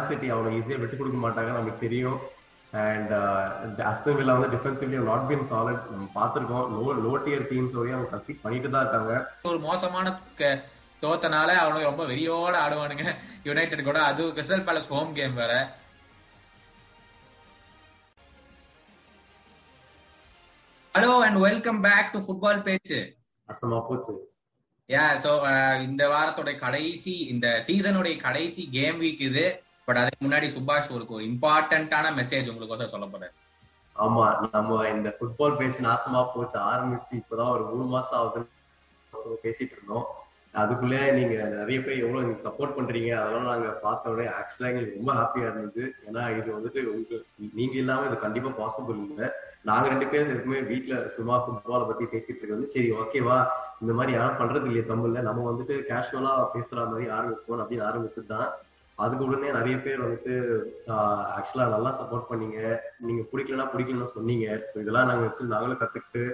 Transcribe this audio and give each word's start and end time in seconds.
City 0.00 0.28
அவ்வளோ 0.34 0.50
ஈஸியாக 0.58 0.80
விட்டு 0.82 0.98
கொடுக்க 0.98 1.18
மாட்டாங்க 1.22 1.50
நமக்கு 1.56 1.82
தெரியும். 1.82 2.20
அண்ட் 2.82 3.10
அஸ்தன் 3.88 4.16
வில்லா 4.18 4.34
வந்து 4.36 4.52
டிஃபென்சிவ்லி 4.54 4.98
நாட் 5.08 5.26
பின் 5.30 5.44
சாலிட் 5.48 5.82
நம்ம 5.94 6.06
பார்த்துருக்கோம். 6.14 6.68
லோ 6.76 6.84
லோ 7.06 7.10
டியர் 7.24 7.44
டீம்ஸோடய 7.50 7.94
அவங்க 7.96 8.08
கன்சிட் 8.12 8.40
பண்ணிட்டு 8.44 8.68
தான் 8.74 8.84
இருக்காங்க. 8.84 9.12
ஒரு 9.50 9.58
மோசமான 9.66 10.14
தோத்தனால 11.02 11.50
அவனுக்கு 11.62 11.90
ரொம்ப 11.90 12.04
வெறியோட 12.10 12.54
ஆடுவானுங்க. 12.64 13.04
யுனைடெட் 13.48 13.88
கூட. 13.88 13.98
அது 14.10 14.22
கிறிஸ்டல் 14.36 14.64
பேலஸ் 14.68 14.90
ஹோம் 14.94 15.10
கேம் 15.18 15.34
வேற. 15.40 15.54
Hello 20.94 21.10
and 21.26 21.40
welcome 21.48 21.82
back 21.88 22.12
to 22.14 22.22
football 22.28 22.64
பேச்சு. 22.68 23.00
அசமா 23.48 23.80
போச்சு. 23.90 24.14
யா 24.94 25.04
சோ 25.26 25.34
இந்த 25.88 26.02
வாரத்தோட 26.14 26.54
கடைசி 26.64 27.14
இந்த 27.34 27.48
சீசனுடைய 27.68 28.16
கடைசி 28.24 28.64
கேம் 28.78 28.98
வீக் 29.04 29.22
இது. 29.28 29.46
பட் 29.92 30.00
அதுக்கு 30.02 30.24
முன்னாடி 30.24 30.46
சுபாஷ் 30.52 30.86
உங்களுக்கு 30.90 31.16
ஒரு 31.16 31.24
இம்பார்ட்டன்டான 31.30 32.10
மெசேஜ் 32.18 32.46
உங்களுக்கு 32.50 32.92
சொல்ல 32.92 33.06
போறேன் 33.06 33.32
ஆமா 33.96 34.22
நம்ம 34.54 34.76
இந்த 34.92 35.08
ஃபுட்பால் 35.16 35.58
பேசி 35.58 35.80
நாசமா 35.86 36.20
போச்சு 36.30 36.56
ஆரம்பிச்சு 36.68 37.12
இப்பதான் 37.18 37.50
ஒரு 37.56 37.64
மூணு 37.70 37.86
மாசம் 37.94 38.18
ஆகுதுன்னு 38.20 39.40
பேசிட்டு 39.42 39.74
இருந்தோம். 39.76 40.06
அதுக்குள்ளே 40.54 41.00
நீங்க 41.18 41.34
நிறைய 41.52 41.78
பேர் 41.84 42.00
எவ்வளவு 42.04 42.24
நீங்க 42.24 42.40
சப்போர்ட் 42.46 42.74
பண்றீங்க 42.78 43.10
அதெல்லாம் 43.18 43.50
நாங்க 43.50 43.68
பார்த்த 43.84 44.12
உடனே 44.12 44.26
ஆக்சுவலா 44.38 44.70
எங்களுக்கு 44.70 44.98
ரொம்ப 44.98 45.12
ஹாப்பியா 45.18 45.46
இருந்தது. 45.50 45.84
ஏன்னா 46.06 46.24
இது 46.38 46.48
வந்துட்டு 46.56 46.80
உங்க 46.94 47.20
நீங்க 47.58 47.76
இல்லாம 47.82 48.08
இது 48.08 48.18
கண்டிப்பா 48.24 48.50
பாசிபிள் 48.58 48.98
இல்லை. 49.04 49.28
நாங்க 49.62 49.86
ரெண்டு 49.88 50.08
பேரும் 50.12 50.34
இருக்குமே 50.34 50.60
வீட்டுல 50.72 51.04
சும்மா 51.16 51.36
ஃபுட்பாலை 51.44 51.84
பத்தி 51.86 52.06
பேசிட்டு 52.14 52.40
இருக்கிறது 52.40 52.72
சரி 52.74 52.90
ஓகேவா 53.00 53.38
இந்த 53.82 53.92
மாதிரி 54.00 54.14
யாரும் 54.18 54.42
பண்றது 54.42 54.68
இல்லையா 54.70 54.88
தமிழ்ல 54.92 55.28
நம்ம 55.30 55.48
வந்துட்டு 55.50 55.76
கேஷுவலா 55.90 56.34
பேசுற 56.56 56.90
மாதிரி 56.92 57.08
ஆரம்பிப்போம் 57.18 57.62
அப்படின்னு 57.62 57.88
ஆரம்பிச்சது 57.90 58.28
தான் 58.34 58.48
அதுக்கு 58.98 59.26
உடனே 59.26 59.50
நிறைய 59.58 59.76
பேர் 59.84 60.04
வந்துட்டு 60.04 60.34
ஆக்சுவலா 61.36 61.66
நல்லா 61.74 61.90
சப்போர்ட் 61.98 62.30
பண்ணீங்க. 62.30 62.58
நீங்க 63.06 63.22
பிடிக்கலன்னா 63.30 63.66
பிடிக்கலன்னு 63.74 64.14
சொன்னீங்க. 64.16 64.46
ஸோ 64.70 64.76
இதெல்லாம் 64.82 65.08
நாங்க 65.10 65.24
வச்சு 65.26 65.52
நாங்களும் 65.54 65.80
கத்துக்கிட்டு 65.82 66.24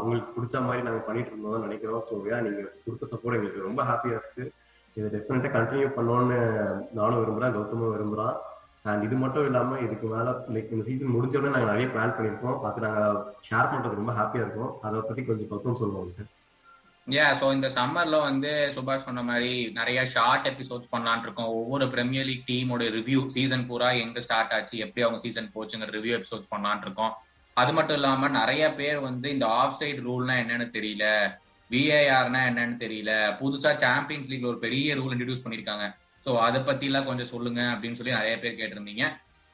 உங்களுக்கு 0.00 0.34
பிடிச்ச 0.36 0.56
மாதிரி 0.66 0.86
நாங்க 0.86 1.00
பண்ணிட்டு 1.08 1.30
இருந்தோம் 1.32 1.64
நினைக்கிறோம். 1.66 2.02
ஸோ 2.08 2.14
ஏன் 2.32 2.44
நீங்க 2.46 2.62
கொடுத்த 2.84 3.08
சப்போர்ட் 3.12 3.36
எங்களுக்கு 3.38 3.66
ரொம்ப 3.68 3.82
ஹாப்பியா 3.90 4.16
இருக்கு. 4.20 4.44
இதை 4.96 5.08
டெஃபினட்டா 5.14 5.50
கண்டினியூ 5.56 5.88
பண்ணோன்னு 5.98 6.38
நானும் 6.98 7.20
விரும்புறேன் 7.22 7.54
கௌதமும் 7.56 7.94
விரும்புறான். 7.94 8.36
அண்ட் 8.90 9.04
இது 9.06 9.16
மட்டும் 9.22 9.46
இல்லாம 9.48 9.78
இதுக்கு 9.84 10.06
மேல 10.14 10.32
லைக் 10.54 10.72
இந்த 10.74 10.84
சீசன் 10.88 11.14
முடிஞ்ச 11.16 11.34
உடனே 11.40 11.54
நாங்க 11.54 11.70
நிறைய 11.72 11.86
பிளான் 11.92 12.16
பண்ணியிருக்கோம். 12.16 12.58
அது 12.68 12.84
நாங்க 12.86 13.02
ஷேர் 13.48 13.70
பண்றது 13.72 14.00
ரொம்ப 14.00 14.14
ஹாப்பியா 14.18 14.44
இருக்கும். 14.46 14.72
அதை 14.86 15.02
பத்தி 15.10 15.24
கொஞ்சம் 15.30 15.50
கௌதம் 15.52 15.80
சொல்லுவோம் 15.82 16.10
யா 17.06 17.24
ஸோ 17.40 17.46
இந்த 17.54 17.68
சம்மர்ல 17.76 18.16
வந்து 18.26 18.50
சுபாஷ் 18.74 19.06
சொன்ன 19.06 19.22
மாதிரி 19.30 19.50
நிறைய 19.78 19.98
ஷார்ட் 20.12 20.46
எபிசோட்ஸ் 20.50 20.92
பண்ணலான் 20.92 21.24
இருக்கோம். 21.24 21.50
ஒவ்வொரு 21.58 21.86
பிரீமியர் 21.94 22.28
லீக் 22.28 22.46
டீமோட 22.50 22.84
ரிவ்யூ 22.96 23.20
சீசன் 23.34 23.66
பூரா 23.68 23.88
எங்க 24.04 24.20
ஸ்டார்ட் 24.26 24.54
ஆச்சு 24.56 24.76
எப்படி 24.84 25.04
அவங்க 25.06 25.20
சீசன் 25.24 25.50
போச்சுங்கிற 25.56 25.90
ரிவ்யூ 25.96 26.14
எபிசோட்ஸ் 26.18 26.50
பண்ணலான் 26.52 26.84
இருக்கோம். 26.86 27.12
அது 27.56 27.72
மட்டும் 27.78 27.98
இல்லாம 27.98 28.30
நிறைய 28.38 28.62
பேர் 28.78 29.00
வந்து 29.08 29.26
இந்த 29.34 29.46
ஆஃப் 29.58 29.76
சைட் 29.80 30.00
ரூல்னா 30.06 30.36
என்னன்னு 30.42 30.68
தெரியல 30.76 31.04
விஏஆர்னா 31.70 32.40
என்னன்னு 32.50 32.76
தெரியல 32.84 33.12
புதுசா 33.40 33.70
சாம்பியன்ஸ் 33.84 34.30
லீக்ல 34.30 34.50
ஒரு 34.52 34.60
பெரிய 34.64 34.96
ரூல் 35.00 35.14
இன்ட்ரடியூஸ் 35.14 35.44
பண்ணிருக்காங்க. 35.44 35.84
ஸோ 36.26 36.32
அதை 36.46 36.62
பத்தி 36.70 36.88
எல்லாம் 36.90 37.08
கொஞ்சம் 37.10 37.30
சொல்லுங்க 37.34 37.60
அப்படின்னு 37.74 37.98
சொல்லி 38.00 38.18
நிறைய 38.18 38.34
பேர் 38.42 38.58
கேட்டிருந்தீங்க. 38.62 39.04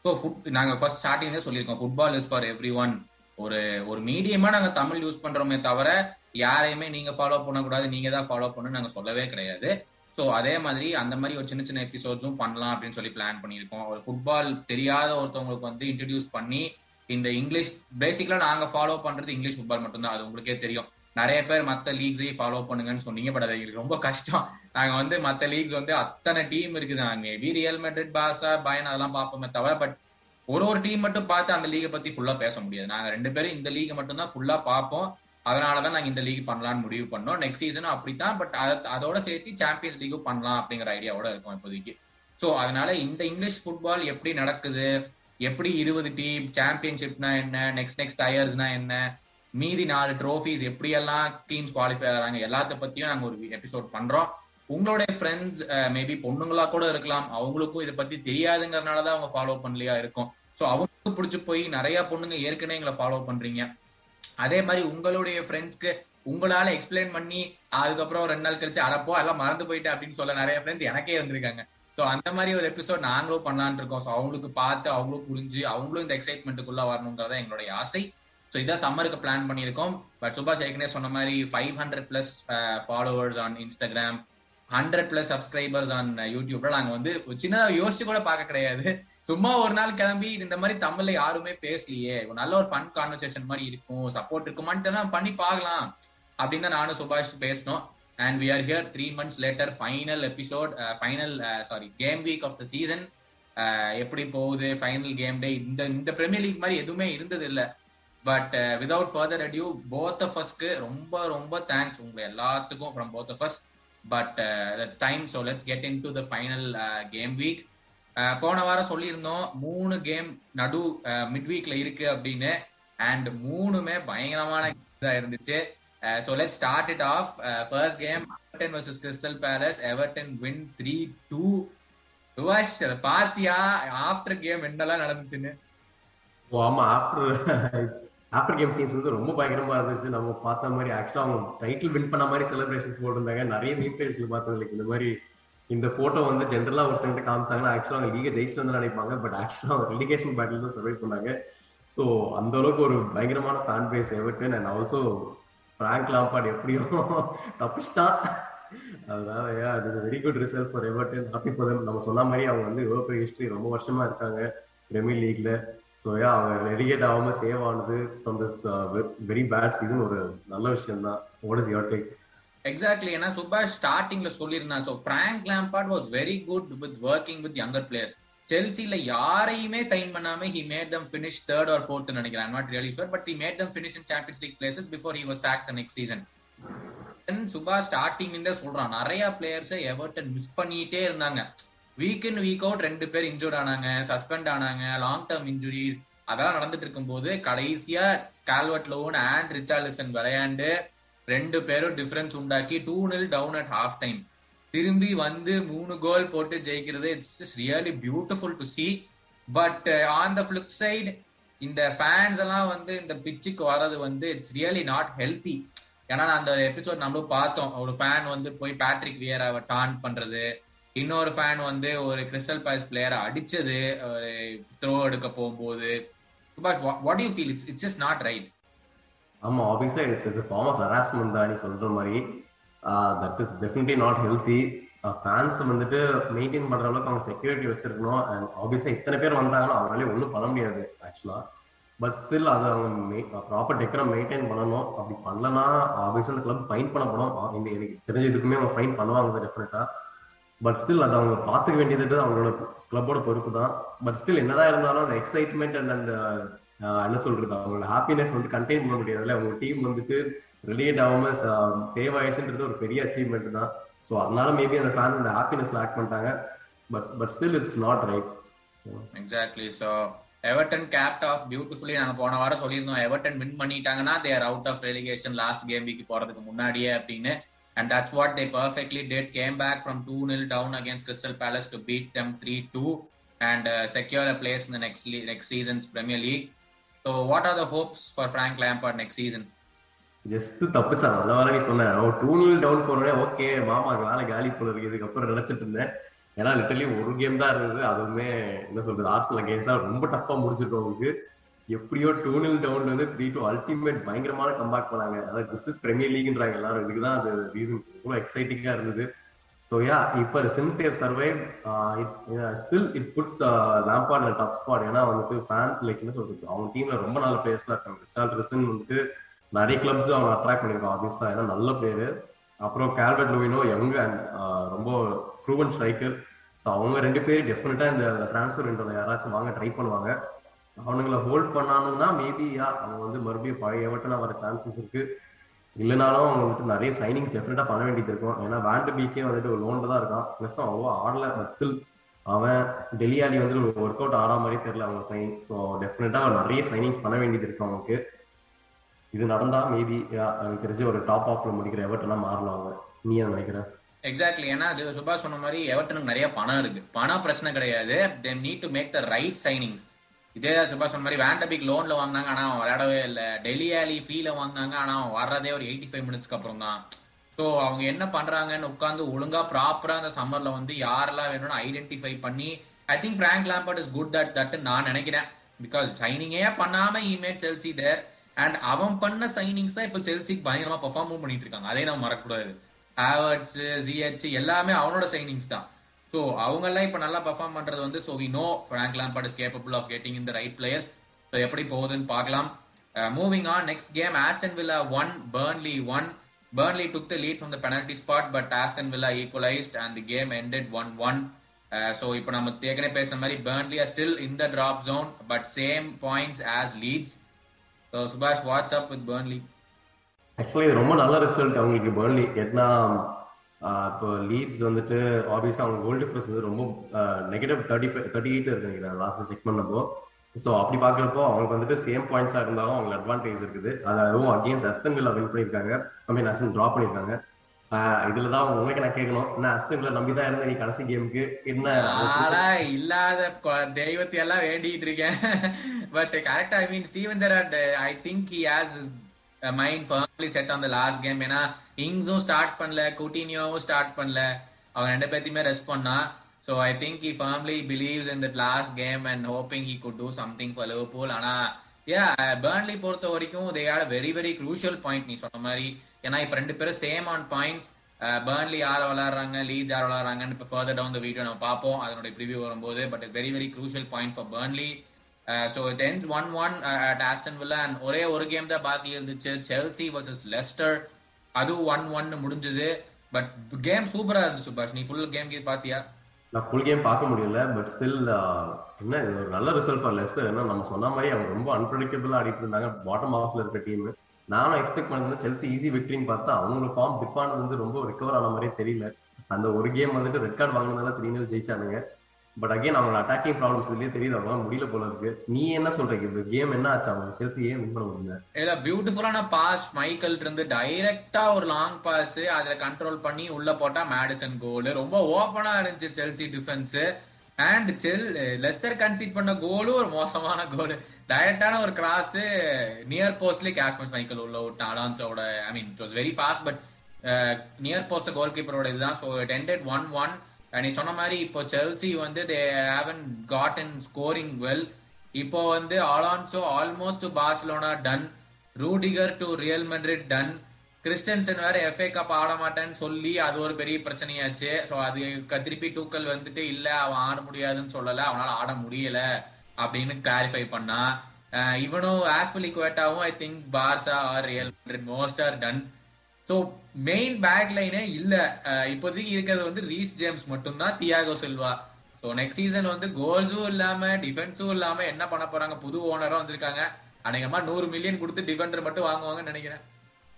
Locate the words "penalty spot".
397.64-398.30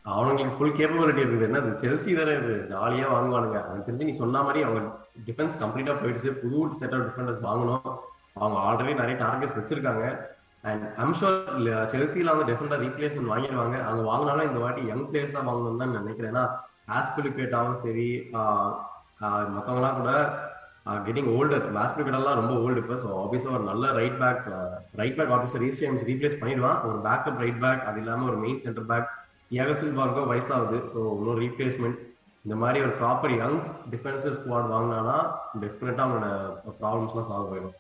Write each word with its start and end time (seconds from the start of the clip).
அவனுங்களுக்கு 0.05 0.57
ஃபுல் 0.59 0.77
கேப்பபிலிட்டி 0.79 1.23
இருக்குது. 1.25 1.47
என்ன 1.49 1.75
செல்சி 1.83 2.13
தானே 2.19 2.33
இது? 2.43 2.55
ஜாலியா 2.73 3.09
வாங்குவானுங்க. 3.15 3.59
எனக்கு 3.69 3.87
தெரிஞ்சு 3.89 4.09
நீ 4.09 4.15
சொன்ன 4.23 4.43
மாதிரி 4.47 4.63
அவங்க 4.67 4.83
டிஃபென்ஸ் 5.29 5.61
கம்ப்ளீட்டா 5.63 5.95
போயிடுச்சு. 6.03 6.31
புது 6.43 6.61
செட் 6.81 6.95
ஆஃப் 6.97 7.05
டிஃபெண்டர்ஸ் 7.09 7.43
வாங்கணும். 7.49 7.91
அவங்க 8.41 8.59
ஆல்ரெடி 8.69 8.95
நிறைய 9.03 9.17
டார்கெட்ஸ் 9.25 9.59
வச்சிருக்காங்க. 9.59 10.05
அண்ட் 10.71 10.85
ஐம் 11.03 11.17
ஷோர் 11.21 11.37
செல்சியில் 11.93 12.33
வந்து 12.33 12.49
டெஃபெண்டா 12.51 12.77
ரீப்ளேஸ்மெண்ட் 12.85 13.33
வாங்கிடுவாங்க 13.33 13.77
அவங்க 13.89 14.03
வாங்கினாலும் 14.11 14.49
இந்த 14.51 14.61
வாட்டி 14.65 14.83
யங் 14.91 15.07
பிளேயர்ஸா 15.11 15.41
வாங்கணும்னு 15.49 15.83
தான் 15.83 15.97
நினைக்கிறேன். 16.01 16.33
ஏன்னா 16.33 16.45
ஆஸ்பிலிகேட்டாவும் 16.99 17.81
சரி 17.85 18.09
uh, 18.41 18.69
uh, 19.25 19.43
மற்றவங்களாம் 19.55 19.99
கூட 20.01 20.13
கெட்டிங் 21.07 21.29
ஓல்டர் 21.35 21.67
ஆஸ்பிலிகேட்டெல்லாம் 21.83 22.39
ரொம்ப 22.41 22.55
ஓல்டு 22.63 22.81
இப்போ. 22.83 22.95
ஸோ 23.03 23.09
ஆஃபீஸாக 23.25 23.57
ஒரு 23.59 23.67
நல்ல 23.71 23.91
ரைட் 23.99 24.17
பேக் 24.23 24.47
ரைட் 25.01 25.19
பேக் 25.19 25.35
ஆஃபீஸர் 25.37 25.63
ரீஸ்டேம்ஸ் 25.67 26.07
ரீப்ளேஸ் 26.11 26.41
பண்ணிடுவான். 26.41 26.79
ஒரு 26.89 26.99
பேக்கப் 27.07 27.43
ரைட் 27.45 27.61
பேக் 27.65 27.85
அது 27.91 28.01
இல்லாமல் 28.03 28.31
ஒரு 28.31 28.39
மெயின் 28.45 28.63
சென்டர் 28.65 28.89
பேக் 28.91 29.11
ஏகசில் 29.61 29.99
பார்க்கோ 30.01 30.25
வயசாகுது. 30.33 30.81
ஸோ 30.95 30.99
இன்னொரு 31.19 31.41
ரீப்ளேஸ்மெண்ட் 31.47 32.01
இந்த 32.45 32.57
மாதிரி 32.63 32.79
ஒரு 32.87 32.95
ப்ராப்பர் 33.01 33.35
யங் 33.41 33.59
டிஃபென்சிவ் 33.93 34.37
ஸ்குவாட் 34.41 34.73
வாங்கினானா 34.75 35.17
டெஃபினட்டாக 35.65 36.07
அவனோட 36.07 36.29
ப்ராப்ளம்ஸ்லாம் 36.81 37.29
சால்வ் 37.31 37.53
ஆயிடும். 37.55 37.77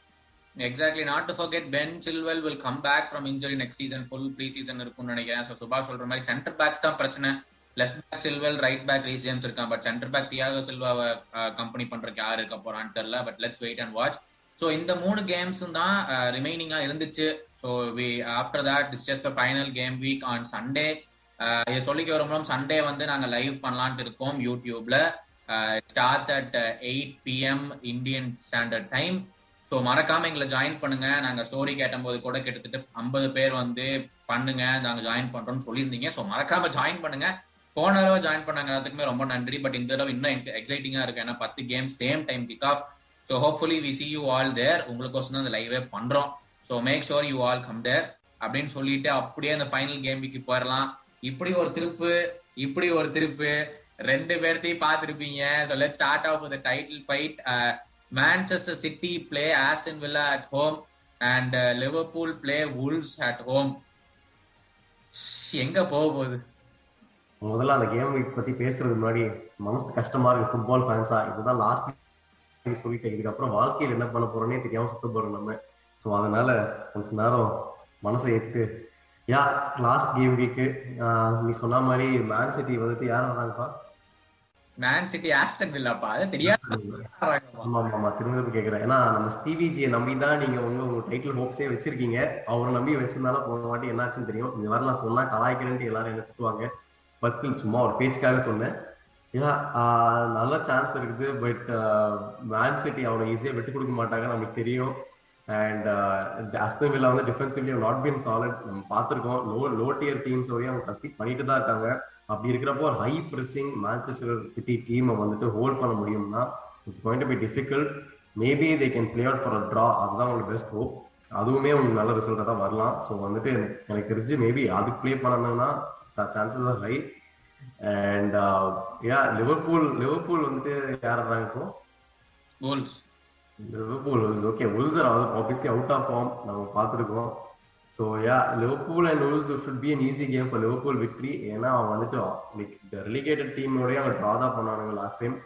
Exactly 0.56 1.04
not 1.11 1.28
to 1.28 1.35
forget 1.38 1.68
Ben 1.75 1.94
Chilwell 2.06 2.42
will 2.47 2.61
come 2.64 2.80
back 2.87 3.06
from 3.11 3.26
injury 3.30 3.56
next 3.61 3.80
season 3.82 4.04
full 4.09 4.28
pre 4.37 4.47
season 4.56 4.80
இருக்கும்னு 4.85 5.12
நினைக்கிறேன். 5.14 5.44
ஸோ 5.49 5.54
சுபாஷ் 5.61 5.88
சொல்ற 5.90 6.06
மாதிரி 6.11 6.25
சென்டர் 6.30 6.56
பேக்ஸ் 6.59 6.85
தான் 6.87 6.99
பிரச்சனை. 7.00 7.30
Left 7.76 8.02
back 8.11 8.25
Chilwell 8.26 8.59
right 8.66 8.85
back 8.88 9.06
Reece 9.11 9.25
James 9.26 9.47
இருக்கான். 9.49 9.71
பட் 9.73 9.85
சென்டர் 9.88 10.12
பேக் 10.14 10.28
தியாகோ 10.32 10.61
சில்வாவை 10.68 11.09
கம்பெனி 11.61 11.87
பண்றதுக்கு 11.92 12.23
யார் 12.25 12.38
இருக்க 12.40 12.59
போறான்னு 12.66 12.94
தெரியல. 12.99 13.18
But 13.28 13.40
let's 13.44 13.64
wait 13.66 13.82
and 13.85 13.97
watch 14.00 14.18
so 14.59 14.66
இந்த 14.78 14.92
மூணு 15.04 15.21
கேம்ஸும் 15.32 15.76
தான் 15.80 15.97
ரிமைனிங்கா 16.37 16.78
இருந்துச்சு. 16.87 17.28
So 17.62 17.71
we 17.99 18.09
after 18.38 18.64
that 18.71 18.92
it's 18.92 19.09
just 19.11 19.28
final 19.38 19.73
game 19.80 19.97
week 20.06 20.26
on 20.32 20.47
Sunday 20.54 20.88
இதை 21.71 21.80
சொல்லிக்க 21.88 22.11
வரும்போது 22.14 22.52
சண்டே 22.54 22.78
வந்து 22.88 23.04
நாங்கள் 23.11 23.32
லைவ் 23.37 23.54
பண்ணலான்ட்டு 23.64 24.04
இருக்கோம் 24.06 24.37
யூடியூப்ல 24.49 24.97
starts 25.92 26.32
at 26.37 26.56
eight 26.90 27.14
PM 27.26 27.64
Indian 27.92 28.28
standard 28.49 28.90
time 28.97 29.16
so 29.73 29.79
மறக்காம 29.87 30.26
எங்களை 30.29 30.47
ஜாயின் 30.55 30.81
பண்ணுங்க. 30.81 31.07
நாங்கள் 31.26 31.47
ஸ்டோரி 31.49 31.73
கேட்டபோது 31.79 32.17
கூட 32.25 32.38
கிட்டத்தட்ட 32.47 32.79
ஐம்பது 33.02 33.29
பேர் 33.37 33.52
வந்து 33.61 33.85
பண்ணுங்க. 34.31 34.64
நாங்கள் 34.87 35.05
ஜாயின் 35.07 35.31
பண்றோம்னு 35.35 35.64
சொல்லியிருந்தீங்க. 35.67 36.09
ஸோ 36.17 36.23
மறக்காம 36.33 36.69
ஜாயின் 36.75 37.00
பண்ணுங்க. 37.05 37.29
போன 37.76 37.93
தடவை 37.99 38.19
ஜாயின் 38.26 38.45
பண்ணாங்க. 38.49 38.71
எல்லாத்துக்குமே 38.73 39.07
ரொம்ப 39.11 39.25
நன்றி. 39.31 39.59
பட் 39.64 39.76
இந்த 39.79 39.91
தடவை 39.93 40.11
இன்னும் 40.14 40.50
எக்ஸைட்டிங்கா 40.61 41.05
இருக்கு. 41.05 41.23
ஏன்னா 41.25 41.37
பத்து 41.45 41.61
game 41.71 41.88
same 42.00 42.23
time 42.31 42.45
kick 42.50 42.67
off 42.71 42.83
so 43.29 43.38
hopefully 43.45 43.79
we 43.85 43.93
see 44.00 44.07
you 44.14 44.23
all 44.35 44.52
there 44.59 44.81
உங்களுக்கோசம் 44.91 45.35
தான் 45.37 45.45
அந்த 45.45 45.55
லைவே 45.57 45.81
பண்றோம். 45.95 46.31
So 46.69 46.81
make 46.88 47.07
sure 47.11 47.29
you 47.31 47.38
all 47.50 47.62
come 47.69 47.81
there 47.87 48.05
அப்படின்னு 48.45 48.73
சொல்லிட்டு 48.76 49.09
அப்படியே 49.21 49.55
அந்த 49.57 49.69
ஃபைனல் 49.73 50.02
கேம் 50.07 50.23
வீக்கு 50.25 50.43
போயிடலாம் 50.50 50.91
இப்படி 51.31 51.52
ஒரு 51.62 51.71
திருப்பு 51.79 52.12
இப்படி 52.67 52.91
ஒரு 52.99 53.09
திருப்பு. 53.17 53.52
ரெண்டு 54.11 54.35
பேர்த்தையும் 54.43 54.85
பார்த்துருப்பீங்க. 54.85 55.41
So 55.71 55.73
let 55.83 55.97
start 55.99 56.29
off 56.33 56.47
the 56.55 56.61
title 56.69 57.02
fight 57.09 57.41
Manchester 58.12 58.81
City 58.85 59.12
play 59.31 59.45
Aston 59.66 60.00
Villa 60.04 60.25
at 60.35 60.49
home 60.52 60.76
and 61.21 61.57
Liverpool 61.83 62.35
play 62.42 62.59
Wolves 62.76 63.14
at 63.28 63.42
home 63.49 63.71
எங்க 65.64 65.78
போக 65.92 66.04
போகுது? 66.12 66.37
முதல்ல 67.42 67.75
அந்த 67.76 67.87
கேம் 67.95 68.12
வீக் 68.14 68.37
பத்தி 68.37 68.52
பேசுறதுக்கு 68.61 69.00
முன்னாடி 69.00 69.23
மனசு 69.66 69.97
கஷ்டமா 69.99 70.31
இருக்கு 70.31 70.52
ஃபுட்பால் 70.52 70.87
ஃபேன்ஸா 70.87 71.19
இதுதான் 71.31 71.61
லாஸ்ட் 71.64 71.88
சொல்லிட்டேன். 72.83 73.14
இதுக்கப்புறம் 73.14 73.54
வாழ்க்கையில் 73.59 73.95
என்ன 73.97 74.07
பண்ண 74.07 74.26
போறோன்னே 74.26 74.59
தெரியாம 74.64 74.90
சுத்த 74.92 75.07
போறோம் 75.14 75.37
நம்ம. 75.37 75.57
ஸோ 76.04 76.09
அதனால 76.19 76.49
கொஞ்ச 76.92 77.09
நேரம் 77.21 77.50
மனசை 78.07 78.28
ஏத்து 78.37 78.62
யா 79.28 79.40
லாஸ்ட் 79.87 80.14
கேம் 80.16 80.37
வீக்கு 80.40 80.66
நீ 81.45 81.52
சொன்ன 81.62 81.81
மாதிரி 81.88 82.07
மேன் 82.31 82.54
சிட்டி 82.57 82.76
வந்துட்டு 82.83 83.07
யார் 83.11 83.28
வராங்கப்பா 83.31 83.66
மேன் 84.79 85.09
சிட்டி 85.12 85.31
ஆஸ்டன் 85.41 85.75
வில்லாப்பா 85.76 86.11
அது 86.17 86.26
தெரியாது 86.35 86.61
ஆமா 87.64 87.79
ஆமா 87.81 87.81
ஆமா. 87.97 88.11
திரும்ப 88.19 88.52
கேக்குறேன். 88.55 88.83
ஏன்னா 88.87 88.99
நம்ம 89.17 89.29
ஸ்டிவிஜியை 89.35 89.88
நம்பி 89.95 90.12
தான் 90.23 90.41
நீங்க 90.43 90.59
உங்க 90.69 91.02
டைட்டில் 91.09 91.37
ஹோப்ஸே 91.41 91.67
வச்சிருக்கீங்க. 91.73 92.19
அவரை 92.52 92.71
நம்பி 92.76 92.93
வச்சிருந்தாலும் 93.00 93.45
போன 93.49 93.69
வாட்டி 93.73 93.93
என்னாச்சுன்னு 93.93 94.31
தெரியும். 94.31 94.55
இந்த 94.57 94.69
மாதிரி 94.71 94.88
நான் 94.88 95.02
சொன்னா 95.05 95.25
கலாய்க்கிறேன்ட்டு 95.35 95.91
எல்லாரும் 95.91 96.12
என்ன 96.14 96.25
திட்டுவாங்க. 96.29 96.64
பட் 97.23 97.37
ஸ்டில் 97.37 97.61
சும்மா 97.62 97.81
ஒரு 97.87 97.95
பேச்சுக்காக 98.00 98.41
சொன்னேன். 98.49 98.75
ஏன்னா 99.35 99.50
நல்ல 100.38 100.55
சான்ஸ் 100.69 100.97
இருக்குது. 101.00 101.29
பட் 101.45 101.69
மேன் 102.55 102.81
சிட்டி 102.85 103.05
அவனை 103.11 103.26
ஈஸியாக 103.35 103.57
விட்டு 103.59 103.75
கொடுக்க 103.76 103.95
மாட்டாங்க 104.00 104.26
நமக்கு 104.33 104.59
தெரியும். 104.61 104.95
அண்ட் 105.49 105.87
அஸ்தன் 106.67 106.93
வில்லா 106.95 107.09
வந்து 107.12 107.29
டிஃபென்சிவ்லி 107.31 107.73
நாட் 107.85 108.02
பீன் 108.05 108.21
சாலிட் 108.26 108.59
நம்ம 108.69 108.83
பார்த்துருக்கோம். 108.95 109.41
லோ 109.52 109.61
லோ 109.81 109.88
டியர் 110.00 110.25
டீம்ஸோடய 110.26 110.71
அவங்க 110.73 110.85
கன்சீட் 110.88 111.19
பண்ணிட்டு 111.21 111.47
தான் 111.49 111.61
இருக்காங்க. 111.61 111.88
அப்படி 112.33 112.51
இருக்கிறப்போ 112.53 112.85
ஒரு 112.91 112.99
ஹை 113.03 113.12
ப்ரெஸ்ஸிங் 113.31 113.73
மேன்செஸ்டர் 113.85 114.43
சிட்டி 114.55 114.75
டீமை 114.89 115.15
வந்துட்டு 115.23 115.49
ஹோல்ட் 115.57 115.81
பண்ண 115.83 115.95
முடியும்னா 116.01 116.43
it's 116.89 117.05
point 117.07 117.29
be 117.31 117.39
difficult 117.45 117.91
maybe 118.43 118.69
they 118.83 118.89
can 118.95 119.11
play 119.15 119.25
out 119.31 119.43
for 119.45 119.57
a 119.61 119.65
draw 119.73 119.87
அதுதான் 120.03 120.29
உங்களுக்கு 120.29 120.53
பெஸ்ட் 120.53 120.75
ஹோப் 120.77 120.93
அதுவுமே 121.41 121.71
உங்களுக்கு 121.75 121.99
நல்ல 122.01 122.15
ரிசல்ட்டாக 122.19 122.47
தான் 122.49 122.62
வரலாம். 122.65 122.95
ஸோ 123.05 123.12
வந்துட்டு 123.25 123.51
எனக்கு 123.57 123.77
எனக்கு 123.91 124.11
தெரிஞ்சு 124.12 124.35
மேபி 124.43 124.62
அதுக்கு 124.79 125.01
ப்ளே 125.03 125.12
பண்ணணும்னா 125.25 125.69
chances 126.35 126.69
are 126.73 126.83
high 126.87 126.95
and 127.93 128.37
yeah 129.11 129.19
Liverpool 129.39 129.87
Liverpool 130.03 130.45
வந்துட்டு 130.49 130.75
யார் 131.07 131.23
goals 132.61 132.97
Liverpool 133.59 134.23
okay 134.51 134.67
Wolves 134.77 134.99
are 135.01 135.09
obviously 135.41 135.71
out 135.73 135.95
of 135.97 136.07
form 136.09 136.31
நம்ம 136.47 136.61
பார்த்துருக்கோம். 136.77 137.31
So 137.99 138.05
yeah 138.27 138.37
Liverpool 138.61 139.09
and 139.09 139.25
Wolves 139.25 139.49
should 139.65 139.81
be 139.81 139.91
an 139.95 140.05
easy 140.09 140.27
game 140.35 140.51
for 140.51 140.63
Liverpool 140.65 141.01
victory 141.03 141.33
ஏன்னா 141.53 141.71
அவன் 141.77 141.93
வந்துட்டு 141.95 142.19
like 142.59 142.77
இந்த 142.85 142.97
relegated 143.09 143.53
டீமோடய 143.57 144.01
அவங்க 144.03 144.15
draw 144.21 144.31
தான் 144.43 144.55
பண்ணானுங்க 144.59 144.95
லாஸ்ட் 145.01 145.23
டைம் 145.23 145.37